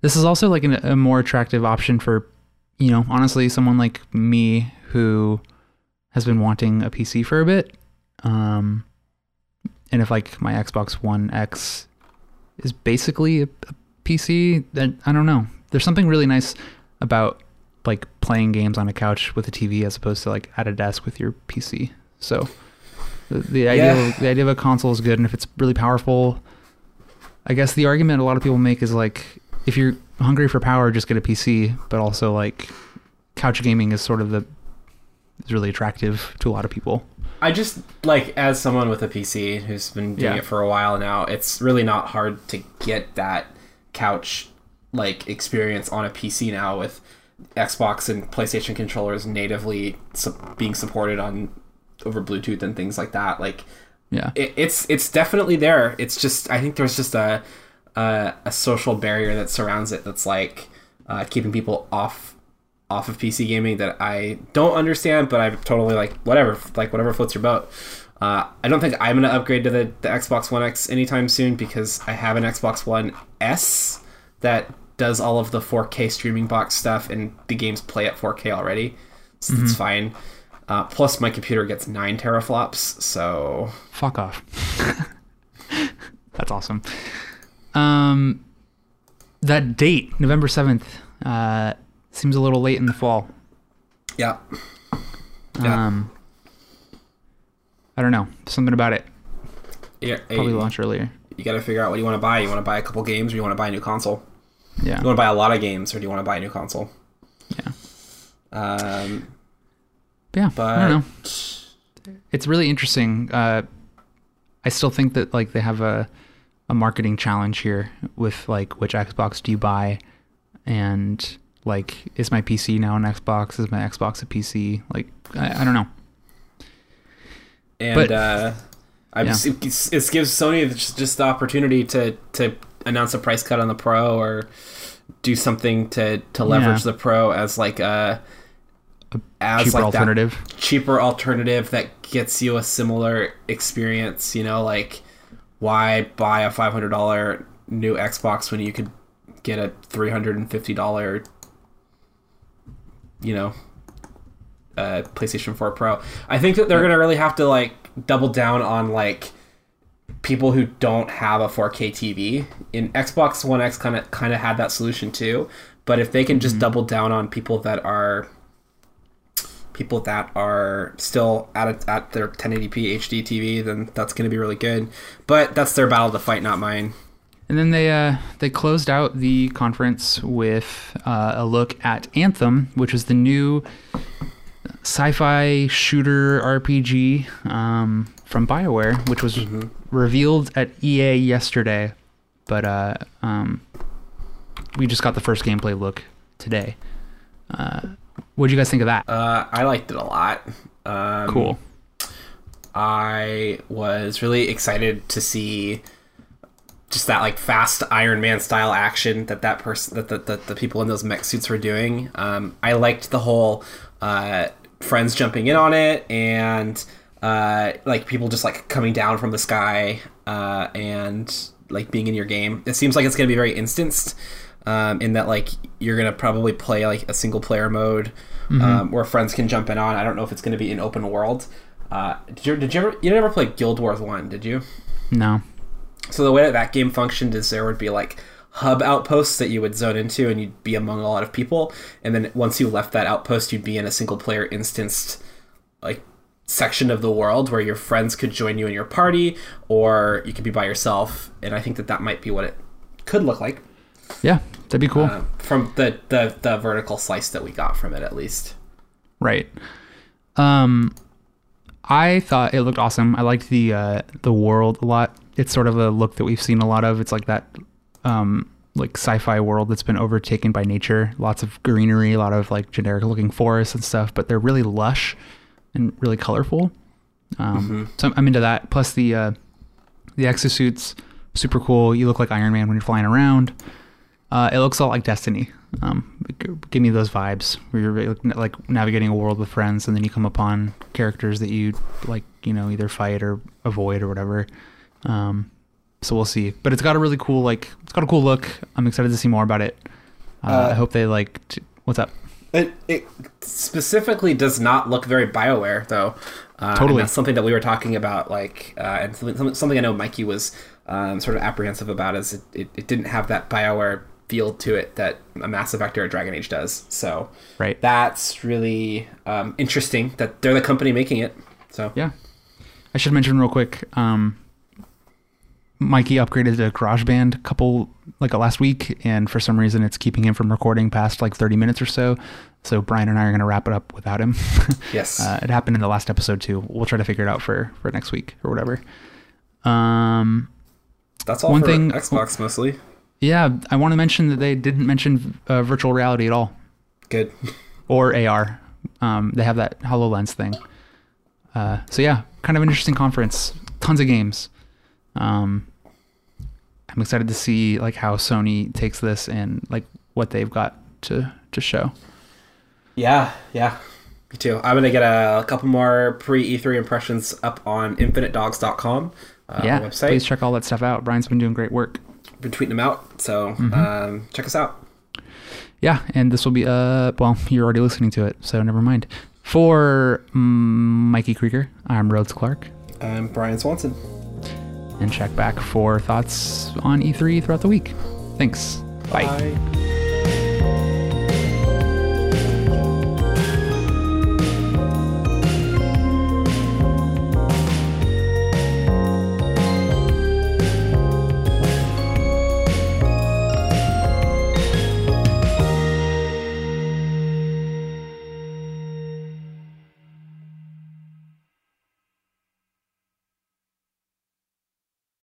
This 0.00 0.16
is 0.16 0.24
also 0.24 0.48
like 0.48 0.64
an, 0.64 0.74
a 0.74 0.96
more 0.96 1.18
attractive 1.18 1.64
option 1.64 1.98
for, 1.98 2.26
you 2.78 2.90
know, 2.90 3.06
honestly, 3.08 3.48
someone 3.48 3.78
like 3.78 4.00
me 4.14 4.72
who 4.88 5.40
has 6.10 6.24
been 6.24 6.40
wanting 6.40 6.82
a 6.82 6.90
PC 6.90 7.24
for 7.24 7.40
a 7.40 7.46
bit. 7.46 7.74
Um, 8.22 8.84
and 9.90 10.02
if 10.02 10.10
like 10.10 10.40
my 10.40 10.52
Xbox 10.52 10.94
One 10.94 11.30
X 11.32 11.88
is 12.58 12.72
basically 12.72 13.42
a, 13.42 13.48
a 13.68 13.74
PC, 14.04 14.64
then 14.72 15.00
I 15.06 15.12
don't 15.12 15.26
know. 15.26 15.46
There's 15.70 15.84
something 15.84 16.06
really 16.06 16.26
nice 16.26 16.54
about 17.00 17.42
like 17.84 18.06
playing 18.20 18.52
games 18.52 18.78
on 18.78 18.88
a 18.88 18.92
couch 18.92 19.34
with 19.36 19.48
a 19.48 19.50
TV 19.50 19.84
as 19.84 19.96
opposed 19.96 20.22
to 20.22 20.30
like 20.30 20.50
at 20.56 20.66
a 20.66 20.72
desk 20.72 21.04
with 21.04 21.20
your 21.20 21.32
PC. 21.48 21.90
So 22.18 22.48
the, 23.42 23.48
the 23.52 23.68
idea 23.68 23.94
Yeah. 23.94 24.08
of, 24.08 24.16
the 24.20 24.28
idea 24.28 24.42
of 24.44 24.48
a 24.48 24.54
console 24.54 24.92
is 24.92 25.00
good, 25.00 25.18
and 25.18 25.26
if 25.26 25.34
it's 25.34 25.46
really 25.58 25.74
powerful, 25.74 26.42
I 27.46 27.54
guess 27.54 27.72
the 27.74 27.86
argument 27.86 28.20
a 28.20 28.24
lot 28.24 28.36
of 28.36 28.42
people 28.42 28.58
make 28.58 28.82
is 28.82 28.92
like 28.94 29.24
if 29.66 29.76
you're 29.76 29.94
hungry 30.20 30.48
for 30.48 30.60
power, 30.60 30.90
just 30.90 31.06
get 31.08 31.16
a 31.16 31.20
PC. 31.20 31.76
But 31.88 32.00
also 32.00 32.32
like 32.32 32.68
couch 33.34 33.62
gaming 33.62 33.92
is 33.92 34.00
sort 34.00 34.20
of 34.20 34.30
the 34.30 34.44
is 35.44 35.52
really 35.52 35.68
attractive 35.68 36.34
to 36.40 36.48
a 36.50 36.52
lot 36.52 36.64
of 36.64 36.70
people. 36.70 37.04
I 37.42 37.52
just 37.52 37.80
like 38.04 38.32
as 38.36 38.58
someone 38.60 38.88
with 38.88 39.02
a 39.02 39.08
PC 39.08 39.62
who's 39.64 39.90
been 39.90 40.14
doing 40.16 40.32
Yeah. 40.34 40.38
it 40.38 40.44
for 40.44 40.60
a 40.60 40.68
while 40.68 40.98
now, 40.98 41.24
it's 41.24 41.60
really 41.60 41.82
not 41.82 42.08
hard 42.08 42.46
to 42.48 42.62
get 42.80 43.14
that 43.16 43.46
couch 43.92 44.48
like 44.92 45.28
experience 45.28 45.88
on 45.90 46.04
a 46.04 46.10
PC 46.10 46.52
now 46.52 46.78
with 46.78 47.00
Xbox 47.56 48.08
and 48.08 48.30
PlayStation 48.30 48.76
controllers 48.76 49.26
natively 49.26 49.96
su- 50.14 50.34
being 50.56 50.74
supported 50.74 51.18
on 51.18 51.50
over 52.06 52.22
Bluetooth 52.22 52.62
and 52.62 52.74
things 52.76 52.98
like 52.98 53.12
that. 53.12 53.40
Like 53.40 53.64
Yeah. 54.10 54.30
it, 54.34 54.52
it's 54.56 54.88
it's 54.88 55.10
definitely 55.10 55.56
there. 55.56 55.94
It's 55.98 56.20
just 56.20 56.50
I 56.50 56.60
think 56.60 56.76
there's 56.76 56.96
just 56.96 57.14
a 57.14 57.42
a, 57.96 58.34
a 58.44 58.52
social 58.52 58.94
barrier 58.94 59.34
that 59.34 59.50
surrounds 59.50 59.92
it 59.92 60.04
that's 60.04 60.26
like 60.26 60.68
uh, 61.06 61.24
keeping 61.24 61.52
people 61.52 61.86
off 61.92 62.34
off 62.90 63.08
of 63.08 63.18
PC 63.18 63.48
gaming 63.48 63.78
that 63.78 63.96
I 64.00 64.38
don't 64.52 64.74
understand, 64.74 65.28
but 65.28 65.40
I'm 65.40 65.56
totally 65.58 65.94
like 65.94 66.12
whatever, 66.24 66.58
like 66.76 66.92
whatever 66.92 67.12
floats 67.14 67.34
your 67.34 67.42
boat. 67.42 67.70
Uh, 68.20 68.46
I 68.62 68.68
don't 68.68 68.80
think 68.80 68.94
I'm 69.00 69.16
gonna 69.16 69.28
upgrade 69.28 69.64
to 69.64 69.70
the, 69.70 69.90
the 70.02 70.08
Xbox 70.08 70.50
One 70.50 70.62
X 70.62 70.88
anytime 70.90 71.28
soon 71.28 71.56
because 71.56 72.00
I 72.06 72.12
have 72.12 72.36
an 72.36 72.44
Xbox 72.44 72.86
One 72.86 73.12
S 73.40 74.00
that 74.40 74.72
does 74.96 75.18
all 75.18 75.38
of 75.38 75.50
the 75.50 75.60
4K 75.60 76.10
streaming 76.12 76.46
box 76.46 76.74
stuff, 76.74 77.10
and 77.10 77.36
the 77.48 77.54
games 77.56 77.80
play 77.80 78.06
at 78.06 78.14
4K 78.16 78.52
already, 78.52 78.94
so 79.40 79.54
it's 79.58 79.74
fine. 79.74 80.14
Uh, 80.68 80.84
plus, 80.84 81.20
my 81.20 81.28
computer 81.30 81.64
gets 81.66 81.86
nine 81.86 82.16
teraflops, 82.16 82.76
so 83.02 83.70
Fuck 83.90 84.18
off. 84.18 84.42
That's 86.32 86.50
awesome. 86.50 86.82
Um, 87.74 88.44
that 89.42 89.76
date, 89.76 90.18
November 90.18 90.48
seventh, 90.48 90.98
uh, 91.24 91.74
seems 92.12 92.34
a 92.36 92.40
little 92.40 92.60
late 92.62 92.78
in 92.78 92.86
the 92.86 92.92
fall. 92.94 93.28
yeah, 94.16 94.38
Yeah. 95.62 95.86
Um, 95.86 96.10
I 97.96 98.02
don't 98.02 98.10
know, 98.10 98.26
something 98.46 98.72
about 98.74 98.92
it. 98.92 99.04
yeah. 100.00 100.18
Probably 100.28 100.52
you, 100.52 100.58
launch 100.58 100.78
earlier. 100.80 101.10
you 101.36 101.44
got 101.44 101.52
to 101.52 101.60
figure 101.60 101.82
out 101.82 101.90
what 101.90 101.98
you 101.98 102.04
want 102.04 102.14
to 102.14 102.18
buy. 102.20 102.40
You 102.40 102.48
want 102.48 102.58
to 102.58 102.62
buy 102.62 102.78
a 102.78 102.82
couple 102.82 103.02
games, 103.02 103.32
or 103.32 103.36
you 103.36 103.42
want 103.42 103.52
to 103.52 103.56
buy 103.56 103.68
a 103.68 103.70
new 103.70 103.80
console? 103.80 104.22
Yeah, 104.82 104.98
You 104.98 105.04
want 105.06 105.16
to 105.16 105.20
buy 105.20 105.26
a 105.26 105.34
lot 105.34 105.52
of 105.52 105.60
games, 105.60 105.94
or 105.94 105.98
do 105.98 106.02
you 106.04 106.08
want 106.08 106.18
to 106.20 106.24
buy 106.24 106.38
a 106.38 106.40
new 106.40 106.50
console? 106.50 106.90
yeah, 107.56 107.72
Um, 108.52 109.28
yeah. 110.36 110.50
but 110.54 110.78
I 110.78 110.88
don't 110.88 111.00
know. 111.00 112.14
It's 112.32 112.46
really 112.46 112.68
interesting. 112.68 113.30
Uh, 113.32 113.62
I 114.64 114.68
still 114.68 114.90
think 114.90 115.14
that 115.14 115.32
like 115.34 115.52
they 115.52 115.60
have 115.60 115.80
a 115.80 116.08
a 116.68 116.74
marketing 116.74 117.16
challenge 117.16 117.58
here 117.58 117.90
with 118.16 118.48
like 118.48 118.80
which 118.80 118.92
Xbox 118.94 119.42
do 119.42 119.52
you 119.52 119.58
buy, 119.58 119.98
and 120.66 121.36
like 121.64 121.96
is 122.16 122.30
my 122.30 122.42
PC 122.42 122.78
now 122.78 122.96
an 122.96 123.02
Xbox? 123.02 123.58
Is 123.60 123.70
my 123.70 123.78
Xbox 123.80 124.22
a 124.22 124.26
PC? 124.26 124.82
Like 124.92 125.08
I, 125.34 125.60
I 125.60 125.64
don't 125.64 125.74
know. 125.74 125.86
and 127.80 127.94
But- 127.94 128.10
uh, 128.10 128.52
I 129.16 129.22
Yeah. 129.22 129.28
just, 129.28 129.46
it, 129.46 129.94
it 129.94 130.10
gives 130.10 130.30
Sony 130.32 130.68
just, 130.72 130.98
just 130.98 131.18
the 131.18 131.24
opportunity 131.24 131.84
to 131.84 132.16
to 132.32 132.56
announce 132.84 133.14
a 133.14 133.18
price 133.18 133.42
cut 133.44 133.60
on 133.60 133.68
the 133.68 133.74
Pro 133.74 134.18
or 134.18 134.48
do 135.22 135.36
something 135.36 135.88
to 135.90 136.18
to 136.32 136.44
leverage 136.44 136.84
Yeah. 136.84 136.92
the 136.92 136.98
Pro 136.98 137.30
as 137.30 137.56
like 137.56 137.78
a 137.78 138.20
as 139.40 139.64
Cheaper 139.64 139.80
like 139.80 139.92
that 139.92 139.98
alternative. 139.98 140.44
cheaper 140.56 141.00
alternative 141.00 141.70
that 141.70 142.02
gets 142.02 142.40
you 142.42 142.56
a 142.56 142.62
similar 142.62 143.34
experience. 143.48 144.34
You 144.34 144.44
know, 144.44 144.62
like 144.62 145.02
why 145.58 146.02
buy 146.16 146.42
a 146.42 146.50
five 146.50 146.72
hundred 146.72 146.90
dollar 146.90 147.46
new 147.68 147.96
Xbox 147.96 148.50
when 148.50 148.60
you 148.60 148.72
could 148.72 148.90
get 149.42 149.58
a 149.58 149.72
three 149.84 150.10
hundred 150.10 150.36
and 150.36 150.50
fifty 150.50 150.74
dollar, 150.74 151.24
you 153.20 153.34
know, 153.34 153.52
uh, 154.76 155.02
PlayStation 155.14 155.54
Four 155.56 155.72
Pro. 155.72 156.00
I 156.28 156.38
think 156.38 156.56
that 156.56 156.68
they're 156.68 156.82
gonna 156.82 156.98
really 156.98 157.16
have 157.16 157.34
to 157.36 157.46
like 157.46 157.72
double 158.06 158.28
down 158.28 158.62
on 158.62 158.90
like 158.90 159.32
people 160.22 160.52
who 160.52 160.66
don't 160.66 161.10
have 161.10 161.40
a 161.40 161.48
4K 161.48 161.90
TV. 161.90 162.46
In 162.72 162.90
Xbox 162.92 163.44
One 163.44 163.60
X, 163.60 163.76
kind 163.76 163.96
of 163.96 164.10
kind 164.10 164.32
of 164.32 164.40
had 164.40 164.56
that 164.56 164.72
solution 164.72 165.12
too. 165.12 165.48
But 165.84 165.98
if 165.98 166.12
they 166.12 166.24
can 166.24 166.40
just 166.40 166.58
double 166.58 166.82
down 166.82 167.12
on 167.12 167.28
people 167.28 167.58
that 167.60 167.84
are 167.84 168.28
people 169.74 170.00
that 170.00 170.30
are 170.34 170.94
still 170.96 171.50
at 171.54 171.68
a, 171.68 171.90
at 171.90 172.12
their 172.12 172.28
1080p 172.28 172.96
HD 172.96 173.22
TV, 173.22 173.62
then 173.62 173.90
that's 173.94 174.14
going 174.14 174.24
to 174.24 174.30
be 174.30 174.38
really 174.38 174.56
good. 174.56 174.88
But 175.26 175.54
that's 175.54 175.74
their 175.74 175.86
battle 175.86 176.10
to 176.12 176.18
fight, 176.18 176.42
not 176.42 176.58
mine. 176.58 176.94
And 177.48 177.58
then 177.58 177.72
they 177.72 177.90
uh, 177.90 178.16
they 178.38 178.48
closed 178.48 178.88
out 178.88 179.18
the 179.18 179.50
conference 179.50 180.22
with 180.22 180.96
uh, 181.04 181.34
a 181.36 181.44
look 181.44 181.84
at 181.84 182.08
Anthem, 182.16 182.70
which 182.74 182.94
is 182.94 183.04
the 183.04 183.14
new 183.14 183.62
sci-fi 184.82 185.66
shooter 185.66 186.40
RPG 186.40 187.46
um, 187.46 188.06
from 188.24 188.46
BioWare, 188.46 189.06
which 189.10 189.22
was 189.22 189.44
revealed 189.90 190.50
at 190.56 190.70
EA 190.82 191.16
yesterday, 191.16 191.92
but 192.46 192.64
uh, 192.64 192.94
um, 193.22 193.60
we 194.76 194.86
just 194.86 195.02
got 195.02 195.14
the 195.14 195.20
first 195.20 195.44
gameplay 195.44 195.78
look 195.78 196.02
today. 196.38 196.76
What 198.36 198.48
do 198.48 198.52
you 198.52 198.58
guys 198.58 198.70
think 198.70 198.82
of 198.82 198.86
that? 198.86 199.08
Uh, 199.08 199.46
I 199.50 199.62
liked 199.62 199.90
it 199.90 199.96
a 199.96 200.04
lot. 200.04 200.42
Um, 200.84 201.28
cool. 201.28 201.58
I 202.74 203.60
was 203.68 204.22
really 204.22 204.48
excited 204.48 205.08
to 205.10 205.20
see 205.20 205.82
just 206.90 207.06
that 207.06 207.20
like 207.20 207.38
fast 207.38 207.82
Iron 207.90 208.20
Man 208.20 208.40
style 208.40 208.72
action 208.72 209.26
that 209.26 209.42
that 209.42 209.58
person 209.58 209.96
that 209.96 210.08
the, 210.08 210.18
the, 210.18 210.36
the 210.36 210.54
people 210.54 210.82
in 210.82 210.88
those 210.88 211.04
mech 211.04 211.24
suits 211.24 211.48
were 211.48 211.58
doing. 211.58 212.10
Um, 212.14 212.56
I 212.62 212.72
liked 212.72 213.10
the 213.10 213.20
whole 213.20 213.64
uh, 214.00 214.48
friends 214.80 215.14
jumping 215.14 215.46
in 215.46 215.56
on 215.56 215.72
it 215.72 216.04
and 216.10 216.82
uh, 217.22 217.72
like 217.84 218.06
people 218.06 218.28
just 218.28 218.44
like 218.44 218.68
coming 218.68 218.92
down 218.92 219.18
from 219.18 219.30
the 219.30 219.38
sky 219.38 220.00
uh, 220.26 220.68
and 220.74 221.50
like 221.70 221.90
being 221.90 222.06
in 222.06 222.14
your 222.14 222.26
game. 222.26 222.62
It 222.66 222.74
seems 222.74 222.96
like 222.96 223.06
it's 223.06 223.16
gonna 223.16 223.28
be 223.28 223.34
very 223.34 223.54
instanced. 223.54 224.16
Um, 224.66 225.02
in 225.02 225.12
that 225.12 225.28
like 225.28 225.50
you're 225.78 225.96
gonna 225.96 226.12
probably 226.12 226.52
play 226.52 226.86
like 226.86 227.06
a 227.08 227.12
single 227.14 227.40
player 227.40 227.68
mode 227.68 228.12
um, 228.48 228.90
where 228.90 229.04
friends 229.04 229.34
can 229.34 229.46
jump 229.46 229.68
in 229.68 229.76
on. 229.76 229.94
I 229.96 230.04
don't 230.04 230.16
know 230.16 230.22
if 230.24 230.32
it's 230.32 230.40
gonna 230.40 230.56
be 230.56 230.72
an 230.72 230.80
open 230.80 231.10
world. 231.10 231.46
Uh, 231.90 232.16
did 232.28 232.46
you 232.46 232.56
did 232.56 232.74
you 232.74 232.80
ever 232.80 232.96
you 233.02 233.10
never 233.10 233.28
play 233.28 233.46
Guild 233.46 233.78
Wars 233.78 234.00
One? 234.00 234.28
Did 234.28 234.44
you? 234.44 234.62
No. 235.10 235.42
So 236.10 236.24
the 236.24 236.32
way 236.32 236.42
that 236.42 236.52
that 236.52 236.72
game 236.72 236.90
functioned 236.90 237.34
is 237.34 237.50
there 237.50 237.64
would 237.64 237.78
be 237.78 237.90
like 237.90 238.16
hub 238.50 238.82
outposts 238.82 239.36
that 239.38 239.48
you 239.48 239.60
would 239.60 239.74
zone 239.74 239.96
into, 239.96 240.28
and 240.28 240.40
you'd 240.40 240.62
be 240.62 240.74
among 240.74 241.00
a 241.00 241.08
lot 241.08 241.22
of 241.22 241.32
people. 241.32 241.72
And 242.02 242.14
then 242.14 242.30
once 242.34 242.60
you 242.60 242.68
left 242.68 242.92
that 242.92 243.06
outpost, 243.06 243.52
you'd 243.52 243.64
be 243.64 243.76
in 243.76 243.84
a 243.84 243.90
single 243.90 244.16
player 244.16 244.46
instanced 244.46 245.22
like 245.82 246.02
section 246.46 246.90
of 246.90 247.02
the 247.02 247.10
world 247.10 247.50
where 247.50 247.60
your 247.60 247.74
friends 247.74 248.16
could 248.16 248.30
join 248.30 248.58
you 248.58 248.66
in 248.66 248.72
your 248.72 248.84
party, 248.84 249.36
or 249.68 250.22
you 250.24 250.32
could 250.32 250.44
be 250.44 250.50
by 250.50 250.64
yourself. 250.64 251.30
And 251.42 251.54
I 251.54 251.60
think 251.60 251.76
that 251.76 251.86
that 251.88 252.00
might 252.00 252.22
be 252.22 252.30
what 252.30 252.44
it 252.44 252.56
could 253.06 253.22
look 253.22 253.40
like 253.40 253.60
Yeah, 254.22 254.38
that'd 254.64 254.80
be 254.80 254.88
cool. 254.88 255.04
uh, 255.04 255.22
from 255.38 255.72
the, 255.76 255.98
the 256.08 256.36
the 256.42 256.56
vertical 256.58 256.98
slice 256.98 257.28
that 257.30 257.42
we 257.44 257.50
got 257.50 257.76
from 257.76 257.94
it, 257.94 258.02
at 258.02 258.14
least. 258.14 258.54
Right. 259.20 259.48
Um, 260.36 260.94
I 261.84 262.20
thought 262.20 262.54
it 262.54 262.62
looked 262.62 262.78
awesome. 262.78 263.14
I 263.16 263.22
liked 263.22 263.48
the 263.48 263.72
uh, 263.72 264.02
the 264.22 264.32
world 264.32 264.78
a 264.82 264.86
lot. 264.86 265.16
It's 265.36 265.52
sort 265.52 265.66
of 265.66 265.76
a 265.78 265.90
look 265.90 266.16
that 266.16 266.24
we've 266.24 266.40
seen 266.42 266.58
a 266.60 266.66
lot 266.66 266.84
of. 266.84 267.00
It's 267.00 267.12
like 267.12 267.26
that, 267.26 267.44
um, 268.04 268.50
like 268.74 268.96
sci-fi 268.96 269.40
world 269.40 269.68
that's 269.68 269.82
been 269.82 269.96
overtaken 269.98 270.52
by 270.52 270.62
nature. 270.62 271.12
Lots 271.18 271.42
of 271.42 271.62
greenery, 271.62 272.12
a 272.12 272.18
lot 272.18 272.32
of 272.32 272.50
like 272.50 272.70
generic 272.70 273.04
looking 273.04 273.30
forests 273.30 273.74
and 273.74 273.84
stuff, 273.84 274.14
but 274.14 274.28
they're 274.28 274.38
really 274.38 274.62
lush 274.62 275.16
and 275.74 275.92
really 276.00 276.16
colorful. 276.16 276.70
Um, 277.38 277.90
So 277.96 278.08
I'm, 278.08 278.14
I'm 278.16 278.26
into 278.28 278.40
that. 278.40 278.70
Plus 278.70 278.92
the 278.92 279.14
uh, 279.14 279.32
the 280.16 280.24
exosuits, 280.24 280.94
super 281.34 281.58
cool. 281.60 281.94
You 281.94 282.06
look 282.06 282.18
like 282.18 282.30
Iron 282.30 282.52
Man 282.52 282.68
when 282.68 282.76
you're 282.76 282.82
flying 282.82 283.04
around. 283.04 283.52
Uh, 284.30 284.50
it 284.52 284.58
looks 284.58 284.78
a 284.78 284.84
lot 284.84 284.90
like 284.90 285.04
Destiny. 285.04 285.50
Um, 285.82 286.24
give 286.70 286.82
me 286.82 286.90
those 286.90 287.10
vibes 287.10 287.56
where 287.70 287.82
you're 287.82 288.14
like 288.34 288.68
navigating 288.68 289.08
a 289.08 289.14
world 289.14 289.38
with 289.38 289.48
friends, 289.48 289.86
and 289.86 289.96
then 289.96 290.04
you 290.04 290.10
come 290.10 290.26
upon 290.26 290.74
characters 290.92 291.40
that 291.40 291.50
you 291.50 291.72
like, 292.06 292.24
you 292.42 292.52
know, 292.52 292.70
either 292.70 292.88
fight 292.88 293.22
or 293.22 293.40
avoid 293.64 294.02
or 294.02 294.08
whatever. 294.08 294.46
Um, 295.04 295.50
so 296.02 296.14
we'll 296.14 296.24
see. 296.24 296.50
But 296.62 296.72
it's 296.72 296.82
got 296.82 296.96
a 296.96 296.98
really 296.98 297.16
cool, 297.16 297.42
like, 297.42 297.70
it's 297.82 297.92
got 297.92 298.04
a 298.04 298.06
cool 298.06 298.22
look. 298.22 298.48
I'm 298.76 298.86
excited 298.86 299.10
to 299.10 299.16
see 299.16 299.28
more 299.28 299.42
about 299.42 299.60
it. 299.60 299.76
Uh, 300.42 300.48
Uh, 300.48 300.68
I 300.70 300.74
hope 300.74 300.92
they 300.92 301.06
like. 301.06 301.46
T- 301.48 301.62
what's 301.84 301.98
up? 301.98 302.10
It, 302.52 302.72
it 302.86 303.06
specifically 303.40 304.32
does 304.34 304.60
not 304.60 304.88
look 304.88 305.06
very 305.06 305.26
Bioware 305.26 305.88
though. 305.88 306.14
Uh, 306.60 306.66
and 306.66 306.76
Totally. 306.76 307.02
that's 307.02 307.12
something 307.12 307.34
that 307.34 307.42
we 307.42 307.52
were 307.52 307.60
talking 307.60 307.96
about, 307.96 308.30
like, 308.30 308.74
uh, 308.78 308.98
and 309.00 309.16
something, 309.16 309.54
something 309.54 309.76
I 309.76 309.80
know 309.80 309.92
Mikey 309.92 310.22
was 310.22 310.52
um, 310.86 311.18
sort 311.18 311.36
of 311.36 311.42
apprehensive 311.42 311.88
about 311.88 312.14
is 312.14 312.32
it, 312.34 312.42
it, 312.52 312.68
it 312.76 312.86
didn't 312.86 313.06
have 313.06 313.26
that 313.26 313.50
Bioware 313.50 314.02
feel 314.28 314.52
to 314.54 314.74
it 314.74 314.96
that 314.96 315.18
a 315.42 315.48
Mass 315.48 315.74
Effect 315.74 315.96
or 315.98 316.04
a 316.04 316.08
Dragon 316.08 316.34
Age 316.34 316.48
does. 316.48 316.84
So 316.88 317.28
Right. 317.58 317.80
that's 317.80 318.42
really 318.44 319.08
um, 319.26 319.54
interesting 319.58 320.14
that 320.16 320.40
they're 320.42 320.54
the 320.54 320.60
company 320.60 320.92
making 320.92 321.18
it. 321.18 321.36
So 321.70 321.92
Yeah. 321.94 322.10
I 322.94 322.98
should 322.98 323.12
mention 323.12 323.38
real 323.38 323.48
quick. 323.48 323.84
Um, 323.96 324.36
Mikey 325.80 326.14
upgraded 326.14 326.56
to 326.56 326.70
GarageBand 326.70 327.34
a 327.34 327.38
couple 327.38 327.90
like 328.20 328.32
uh, 328.32 328.38
last 328.38 328.60
week, 328.60 328.98
and 329.04 329.28
for 329.28 329.40
some 329.40 329.58
reason 329.58 329.82
it's 329.82 329.98
keeping 329.98 330.24
him 330.24 330.32
from 330.32 330.50
recording 330.50 330.88
past 330.88 331.20
like 331.20 331.34
30 331.34 331.56
minutes 331.56 331.82
or 331.82 331.86
so. 331.86 332.16
So 332.62 332.80
Brian 332.80 333.08
and 333.08 333.18
I 333.18 333.24
are 333.24 333.30
going 333.30 333.40
to 333.40 333.44
wrap 333.44 333.66
it 333.66 333.74
up 333.74 333.92
without 333.92 334.20
him. 334.20 334.34
yes, 334.92 335.20
uh, 335.20 335.40
it 335.42 335.50
happened 335.50 335.76
in 335.76 335.80
the 335.82 335.88
last 335.88 336.08
episode 336.08 336.40
too. 336.40 336.64
We'll 336.68 336.86
try 336.86 336.96
to 336.96 337.04
figure 337.04 337.24
it 337.26 337.28
out 337.28 337.42
for 337.42 337.72
for 337.82 337.90
next 337.90 338.12
week 338.12 338.36
or 338.44 338.50
whatever. 338.50 338.80
Um, 339.64 340.48
that's 341.26 341.42
all 341.44 341.50
one 341.52 341.60
for 341.62 341.66
thing- 341.66 341.90
Xbox 341.90 342.38
mostly. 342.38 342.78
Yeah, 343.24 343.50
I 343.70 343.76
want 343.76 343.92
to 343.92 343.96
mention 343.96 344.28
that 344.28 344.38
they 344.38 344.54
didn't 344.54 344.86
mention 344.86 345.38
uh, 345.48 345.62
virtual 345.62 345.92
reality 345.92 346.26
at 346.26 346.32
all 346.32 346.54
Good. 347.08 347.32
or 347.88 348.14
AR. 348.14 348.60
Um, 349.00 349.32
they 349.34 349.44
have 349.44 349.56
that 349.56 349.80
Hololens 349.80 350.32
thing. 350.32 350.54
Uh, 351.54 351.78
so 351.90 352.02
yeah, 352.02 352.22
kind 352.42 352.56
of 352.56 352.62
an 352.62 352.68
interesting 352.68 352.94
conference. 352.94 353.54
Tons 353.80 354.00
of 354.00 354.06
games. 354.06 354.48
Um, 355.16 355.66
I'm 356.88 357.02
excited 357.02 357.28
to 357.28 357.34
see 357.34 357.78
like 357.78 357.94
how 357.94 358.16
Sony 358.16 358.72
takes 358.72 359.00
this 359.00 359.28
and 359.28 359.66
like 359.70 359.84
what 360.14 360.30
they've 360.30 360.50
got 360.50 360.76
to 361.02 361.32
to 361.52 361.60
show. 361.60 361.92
Yeah, 362.94 363.32
yeah. 363.52 363.78
Me 364.30 364.38
too. 364.38 364.60
I'm 364.62 364.76
gonna 364.76 364.90
get 364.90 365.02
a, 365.02 365.44
couple 365.44 365.68
more 365.68 366.16
pre 366.20 366.58
E3 366.58 366.76
impressions 366.76 367.34
up 367.42 367.60
on 367.66 367.96
InfiniteDogs.com 367.96 369.12
uh, 369.48 369.60
yeah, 369.64 369.80
website. 369.80 370.08
please 370.08 370.24
check 370.24 370.42
all 370.42 370.52
that 370.52 370.64
stuff 370.64 370.82
out. 370.82 371.04
Brian's 371.04 371.28
been 371.28 371.38
doing 371.38 371.54
great 371.54 371.72
work. 371.72 372.00
Been 372.44 372.52
tweeting 372.52 372.68
them 372.68 372.80
out, 372.80 373.20
so 373.20 373.54
Mm-hmm. 373.54 373.72
um, 373.74 374.28
check 374.34 374.44
us 374.46 374.54
out. 374.54 374.84
Yeah, 375.80 376.00
and 376.14 376.30
this 376.30 376.44
will 376.44 376.52
be 376.52 376.66
uh 376.66 377.12
well, 377.18 377.36
you're 377.50 377.64
already 377.64 377.80
listening 377.80 378.10
to 378.12 378.26
it, 378.26 378.36
so 378.40 378.62
never 378.62 378.80
mind. 378.82 379.06
For 379.42 380.22
mm, 380.30 380.38
Mikey 381.12 381.34
Krieger, 381.34 381.70
I'm 381.86 382.12
Rhodes 382.12 382.32
Clark, 382.32 382.68
I'm 383.00 383.28
Brian 383.28 383.58
Swanson. 383.58 383.94
and 385.00 385.10
check 385.12 385.34
back 385.36 385.58
for 385.58 385.98
thoughts 386.00 386.70
on 386.82 387.00
E3 387.02 387.42
throughout 387.42 387.60
the 387.62 387.68
week. 387.68 387.92
Thanks. 388.38 388.76
Bye. 389.10 389.24
Bye. 389.24 389.73